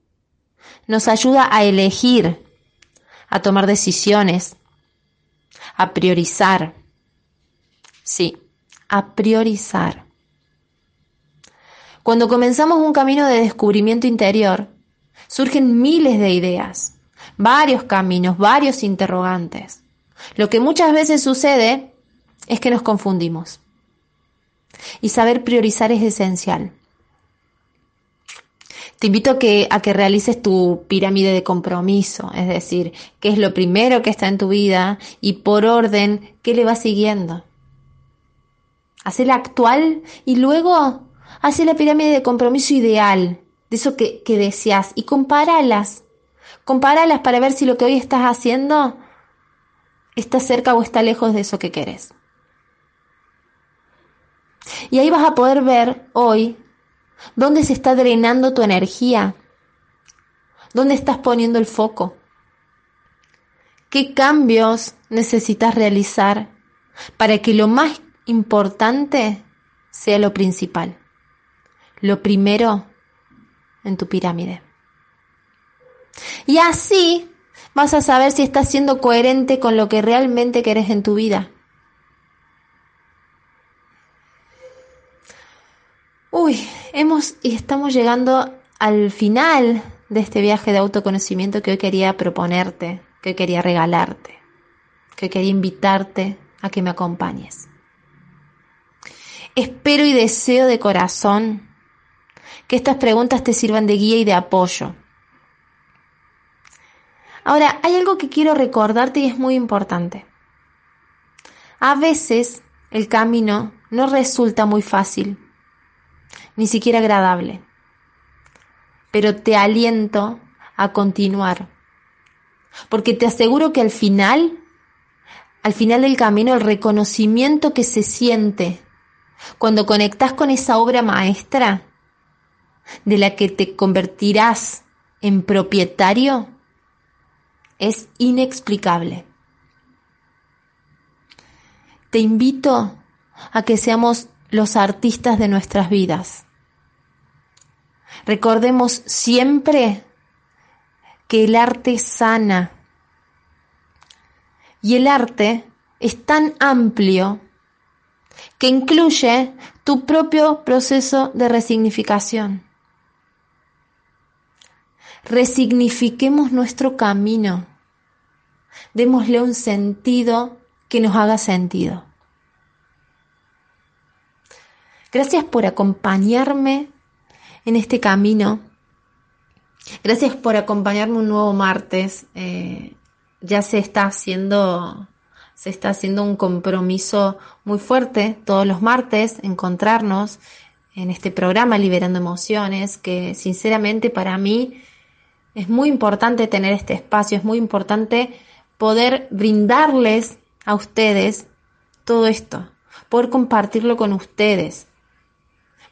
nos 0.87 1.07
ayuda 1.07 1.49
a 1.51 1.63
elegir, 1.63 2.45
a 3.27 3.41
tomar 3.41 3.65
decisiones, 3.65 4.55
a 5.75 5.93
priorizar. 5.93 6.75
Sí, 8.03 8.37
a 8.89 9.15
priorizar. 9.15 10.05
Cuando 12.03 12.27
comenzamos 12.27 12.77
un 12.79 12.93
camino 12.93 13.25
de 13.25 13.39
descubrimiento 13.39 14.05
interior, 14.05 14.67
surgen 15.27 15.81
miles 15.81 16.19
de 16.19 16.29
ideas, 16.31 16.95
varios 17.37 17.83
caminos, 17.83 18.37
varios 18.37 18.83
interrogantes. 18.83 19.81
Lo 20.35 20.49
que 20.49 20.59
muchas 20.59 20.93
veces 20.93 21.23
sucede 21.23 21.91
es 22.47 22.59
que 22.59 22.69
nos 22.69 22.81
confundimos. 22.81 23.59
Y 25.01 25.09
saber 25.09 25.43
priorizar 25.43 25.91
es 25.91 26.03
esencial. 26.03 26.71
Te 28.99 29.07
invito 29.07 29.31
a 29.31 29.39
que, 29.39 29.67
a 29.69 29.81
que 29.81 29.93
realices 29.93 30.41
tu 30.41 30.85
pirámide 30.87 31.33
de 31.33 31.43
compromiso, 31.43 32.31
es 32.33 32.47
decir, 32.47 32.93
qué 33.19 33.29
es 33.29 33.37
lo 33.37 33.53
primero 33.53 34.01
que 34.01 34.09
está 34.09 34.27
en 34.27 34.37
tu 34.37 34.49
vida 34.49 34.99
y 35.21 35.33
por 35.33 35.65
orden, 35.65 36.35
qué 36.41 36.53
le 36.53 36.65
va 36.65 36.75
siguiendo. 36.75 37.43
La 39.19 39.35
actual 39.35 40.03
y 40.25 40.35
luego 40.35 41.09
haz 41.41 41.59
la 41.59 41.75
pirámide 41.75 42.11
de 42.11 42.23
compromiso 42.23 42.73
ideal, 42.73 43.41
de 43.69 43.77
eso 43.77 43.95
que, 43.95 44.23
que 44.23 44.37
deseas, 44.37 44.91
y 44.95 45.03
compáralas. 45.03 46.03
Compáralas 46.63 47.19
para 47.19 47.39
ver 47.39 47.53
si 47.53 47.65
lo 47.65 47.77
que 47.77 47.85
hoy 47.85 47.97
estás 47.97 48.21
haciendo 48.21 48.97
está 50.15 50.39
cerca 50.39 50.73
o 50.73 50.81
está 50.81 51.01
lejos 51.01 51.33
de 51.33 51.41
eso 51.41 51.59
que 51.59 51.71
querés. 51.71 52.13
Y 54.89 54.99
ahí 54.99 55.09
vas 55.09 55.25
a 55.25 55.35
poder 55.35 55.61
ver 55.61 56.09
hoy 56.13 56.57
¿Dónde 57.35 57.63
se 57.63 57.73
está 57.73 57.95
drenando 57.95 58.53
tu 58.53 58.61
energía? 58.61 59.35
¿Dónde 60.73 60.93
estás 60.93 61.17
poniendo 61.17 61.59
el 61.59 61.65
foco? 61.65 62.15
¿Qué 63.89 64.13
cambios 64.13 64.95
necesitas 65.09 65.75
realizar 65.75 66.49
para 67.17 67.39
que 67.39 67.53
lo 67.53 67.67
más 67.67 68.01
importante 68.25 69.43
sea 69.91 70.19
lo 70.19 70.33
principal? 70.33 70.97
Lo 72.01 72.21
primero 72.21 72.85
en 73.83 73.97
tu 73.97 74.07
pirámide. 74.07 74.61
Y 76.45 76.57
así 76.57 77.29
vas 77.73 77.93
a 77.93 78.01
saber 78.01 78.31
si 78.31 78.43
estás 78.43 78.69
siendo 78.69 78.99
coherente 78.99 79.59
con 79.59 79.77
lo 79.77 79.89
que 79.89 80.01
realmente 80.01 80.63
querés 80.63 80.89
en 80.89 81.03
tu 81.03 81.15
vida. 81.15 81.49
Uy, 86.31 86.67
hemos 86.91 87.35
y 87.41 87.55
estamos 87.55 87.93
llegando 87.93 88.53
al 88.77 89.09
final 89.09 89.81
de 90.09 90.19
este 90.19 90.41
viaje 90.41 90.71
de 90.71 90.79
autoconocimiento 90.79 91.61
que 91.61 91.71
hoy 91.71 91.77
quería 91.77 92.17
proponerte, 92.17 93.01
que 93.21 93.29
hoy 93.29 93.35
quería 93.35 93.61
regalarte, 93.61 94.37
que 95.15 95.29
quería 95.29 95.49
invitarte 95.49 96.37
a 96.61 96.69
que 96.69 96.81
me 96.81 96.89
acompañes. 96.89 97.69
Espero 99.55 100.03
y 100.03 100.13
deseo 100.13 100.67
de 100.67 100.79
corazón 100.79 101.69
que 102.67 102.75
estas 102.75 102.97
preguntas 102.97 103.43
te 103.43 103.53
sirvan 103.53 103.87
de 103.87 103.93
guía 103.93 104.17
y 104.17 104.25
de 104.25 104.33
apoyo. 104.33 104.95
Ahora, 107.43 107.79
hay 107.83 107.95
algo 107.95 108.17
que 108.17 108.29
quiero 108.29 108.53
recordarte 108.53 109.21
y 109.21 109.27
es 109.27 109.37
muy 109.37 109.55
importante. 109.55 110.25
A 111.79 111.95
veces 111.95 112.63
el 112.91 113.07
camino 113.07 113.71
no 113.91 114.07
resulta 114.07 114.65
muy 114.65 114.81
fácil 114.81 115.37
ni 116.55 116.67
siquiera 116.67 116.99
agradable. 116.99 117.61
Pero 119.11 119.35
te 119.35 119.55
aliento 119.55 120.39
a 120.75 120.91
continuar, 120.91 121.69
porque 122.89 123.13
te 123.13 123.25
aseguro 123.25 123.71
que 123.71 123.81
al 123.81 123.91
final, 123.91 124.59
al 125.63 125.73
final 125.73 126.01
del 126.01 126.17
camino, 126.17 126.53
el 126.53 126.61
reconocimiento 126.61 127.73
que 127.73 127.83
se 127.83 128.03
siente 128.03 128.84
cuando 129.57 129.85
conectas 129.85 130.33
con 130.33 130.49
esa 130.49 130.77
obra 130.77 131.01
maestra 131.01 131.83
de 133.03 133.17
la 133.17 133.35
que 133.35 133.49
te 133.49 133.75
convertirás 133.75 134.83
en 135.21 135.41
propietario 135.41 136.47
es 137.79 138.07
inexplicable. 138.17 139.25
Te 142.09 142.19
invito 142.19 142.95
a 143.51 143.63
que 143.63 143.77
seamos 143.77 144.27
los 144.49 144.75
artistas 144.75 145.37
de 145.39 145.47
nuestras 145.47 145.89
vidas. 145.89 146.45
Recordemos 148.25 149.01
siempre 149.05 150.03
que 151.27 151.43
el 151.43 151.55
arte 151.55 151.97
sana 151.97 152.71
y 154.81 154.95
el 154.95 155.07
arte 155.07 155.67
es 155.99 156.25
tan 156.25 156.53
amplio 156.59 157.41
que 158.57 158.67
incluye 158.67 159.53
tu 159.83 160.05
propio 160.05 160.63
proceso 160.63 161.31
de 161.33 161.49
resignificación. 161.49 162.63
Resignifiquemos 165.23 166.51
nuestro 166.51 166.97
camino. 166.97 167.65
Démosle 168.93 169.41
un 169.41 169.53
sentido 169.53 170.57
que 170.87 171.01
nos 171.01 171.15
haga 171.15 171.37
sentido. 171.37 172.05
Gracias 175.11 175.43
por 175.45 175.65
acompañarme 175.65 176.89
en 177.65 177.75
este 177.75 177.99
camino. 177.99 178.59
Gracias 180.03 180.35
por 180.35 180.55
acompañarme 180.55 181.17
un 181.17 181.29
nuevo 181.29 181.53
martes. 181.53 182.25
Eh, 182.35 182.95
ya 183.41 183.61
se 183.61 183.77
está 183.77 184.05
haciendo 184.05 185.07
se 185.55 185.69
está 185.69 185.89
haciendo 185.89 186.21
un 186.23 186.35
compromiso 186.35 187.37
muy 187.63 187.79
fuerte 187.79 188.37
todos 188.45 188.67
los 188.67 188.81
martes, 188.81 189.39
encontrarnos 189.41 190.39
en 190.95 191.09
este 191.09 191.31
programa 191.31 191.77
Liberando 191.77 192.19
Emociones, 192.19 192.97
que 192.97 193.33
sinceramente 193.35 194.09
para 194.09 194.37
mí 194.37 194.81
es 195.55 195.69
muy 195.69 195.89
importante 195.89 196.47
tener 196.47 196.73
este 196.73 196.93
espacio, 196.93 197.37
es 197.37 197.43
muy 197.43 197.57
importante 197.57 198.37
poder 198.77 199.27
brindarles 199.31 200.37
a 200.65 200.75
ustedes 200.75 201.47
todo 202.03 202.27
esto, 202.27 202.69
poder 203.07 203.29
compartirlo 203.29 203.95
con 203.95 204.11
ustedes, 204.11 204.87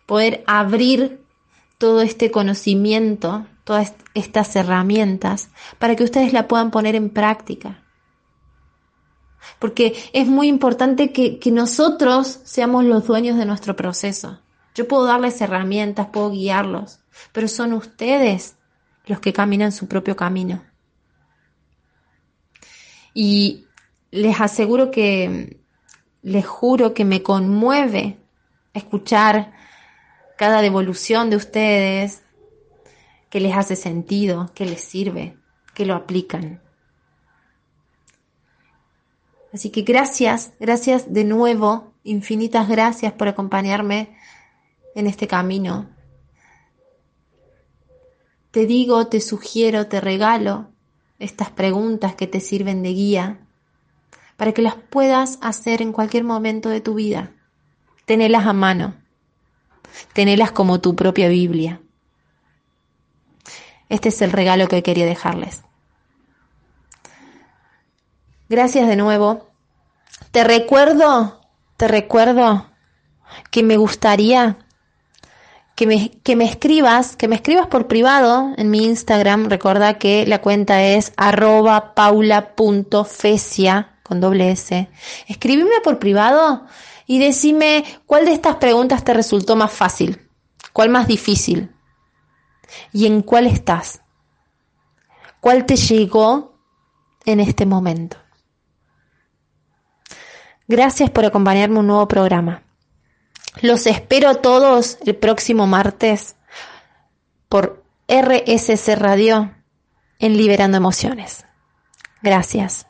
poder 0.05 0.43
abrir 0.45 1.21
todo 1.77 2.01
este 2.01 2.31
conocimiento, 2.31 3.45
todas 3.63 3.93
estas 4.13 4.55
herramientas, 4.57 5.49
para 5.79 5.95
que 5.95 6.03
ustedes 6.03 6.33
la 6.33 6.47
puedan 6.47 6.69
poner 6.69 6.95
en 6.95 7.09
práctica 7.09 7.82
porque 9.59 9.95
es 10.13 10.27
muy 10.27 10.47
importante 10.47 11.11
que, 11.11 11.39
nosotros 11.51 12.39
seamos 12.43 12.85
los 12.85 13.05
dueños 13.05 13.37
de 13.37 13.45
nuestro 13.45 13.75
proceso. 13.75 14.39
Yo 14.75 14.87
puedo 14.87 15.05
darles 15.05 15.39
herramientas, 15.41 16.07
puedo 16.07 16.31
guiarlos, 16.31 16.99
pero 17.31 17.47
son 17.47 17.73
ustedes 17.73 18.55
los 19.05 19.19
que 19.19 19.33
caminan 19.33 19.71
su 19.71 19.87
propio 19.87 20.15
camino. 20.15 20.63
Y 23.13 23.67
les 24.11 24.41
aseguro 24.41 24.89
que, 24.89 25.59
les 26.23 26.45
juro 26.45 26.93
que 26.93 27.05
me 27.05 27.21
conmueve 27.21 28.17
escuchar 28.73 29.53
cada 30.37 30.61
devolución 30.61 31.29
de 31.29 31.35
ustedes, 31.35 32.23
que 33.29 33.39
les 33.39 33.55
hace 33.55 33.75
sentido, 33.75 34.51
que 34.55 34.65
les 34.65 34.81
sirve, 34.81 35.37
que 35.73 35.85
lo 35.85 35.95
aplican. 35.95 36.62
Así 39.53 39.69
que 39.69 39.83
gracias, 39.83 40.51
gracias 40.59 41.13
de 41.13 41.23
nuevo, 41.23 41.93
infinitas 42.03 42.67
gracias 42.67 43.13
por 43.13 43.27
acompañarme 43.27 44.17
en 44.95 45.05
este 45.05 45.27
camino. 45.27 45.87
Te 48.49 48.65
digo, 48.65 49.07
te 49.07 49.21
sugiero, 49.21 49.87
te 49.87 50.01
regalo 50.01 50.71
estas 51.19 51.51
preguntas 51.51 52.15
que 52.15 52.25
te 52.25 52.39
sirven 52.39 52.81
de 52.81 52.89
guía 52.89 53.39
para 54.37 54.53
que 54.53 54.63
las 54.63 54.75
puedas 54.75 55.37
hacer 55.41 55.83
en 55.83 55.93
cualquier 55.93 56.23
momento 56.23 56.69
de 56.69 56.81
tu 56.81 56.95
vida. 56.95 57.31
Tenelas 58.05 58.47
a 58.47 58.53
mano, 58.53 58.95
tenelas 60.13 60.51
como 60.51 60.81
tu 60.81 60.95
propia 60.95 61.29
Biblia. 61.29 61.79
Este 63.87 64.09
es 64.09 64.19
el 64.23 64.31
regalo 64.31 64.67
que 64.67 64.81
quería 64.81 65.05
dejarles. 65.05 65.63
Gracias 68.53 68.87
de 68.87 68.95
nuevo. 68.95 69.49
Te 70.29 70.43
recuerdo, 70.43 71.41
te 71.75 71.87
recuerdo 71.87 72.67
que 73.49 73.63
me 73.63 73.77
gustaría 73.77 74.59
que 75.73 75.87
me, 75.87 76.11
que 76.21 76.35
me 76.35 76.45
escribas, 76.45 77.15
que 77.15 77.27
me 77.27 77.33
escribas 77.33 77.65
por 77.65 77.87
privado 77.87 78.53
en 78.57 78.69
mi 78.69 78.85
Instagram. 78.85 79.49
Recuerda 79.49 79.95
que 79.95 80.27
la 80.27 80.39
cuenta 80.39 80.83
es 80.83 81.13
arroba 81.17 81.95
paula.fesia 81.95 82.35
con 84.03 84.21
doble 84.21 84.51
S. 84.51 84.87
Escríbeme 85.27 85.81
por 85.83 85.97
privado 85.97 86.67
y 87.07 87.17
decime 87.17 87.83
cuál 88.05 88.25
de 88.25 88.33
estas 88.33 88.57
preguntas 88.57 89.03
te 89.03 89.15
resultó 89.15 89.55
más 89.55 89.71
fácil, 89.73 90.29
cuál 90.73 90.89
más 90.89 91.07
difícil 91.07 91.71
y 92.91 93.07
en 93.07 93.23
cuál 93.23 93.47
estás. 93.47 94.03
¿Cuál 95.39 95.65
te 95.65 95.75
llegó 95.75 96.53
en 97.25 97.39
este 97.39 97.65
momento? 97.65 98.22
Gracias 100.67 101.09
por 101.09 101.25
acompañarme 101.25 101.79
un 101.79 101.87
nuevo 101.87 102.07
programa. 102.07 102.63
Los 103.61 103.85
espero 103.85 104.35
todos 104.35 104.97
el 105.05 105.15
próximo 105.15 105.67
martes 105.67 106.35
por 107.49 107.83
RSC 108.07 108.95
Radio 108.95 109.53
en 110.19 110.37
Liberando 110.37 110.77
Emociones. 110.77 111.45
Gracias. 112.21 112.87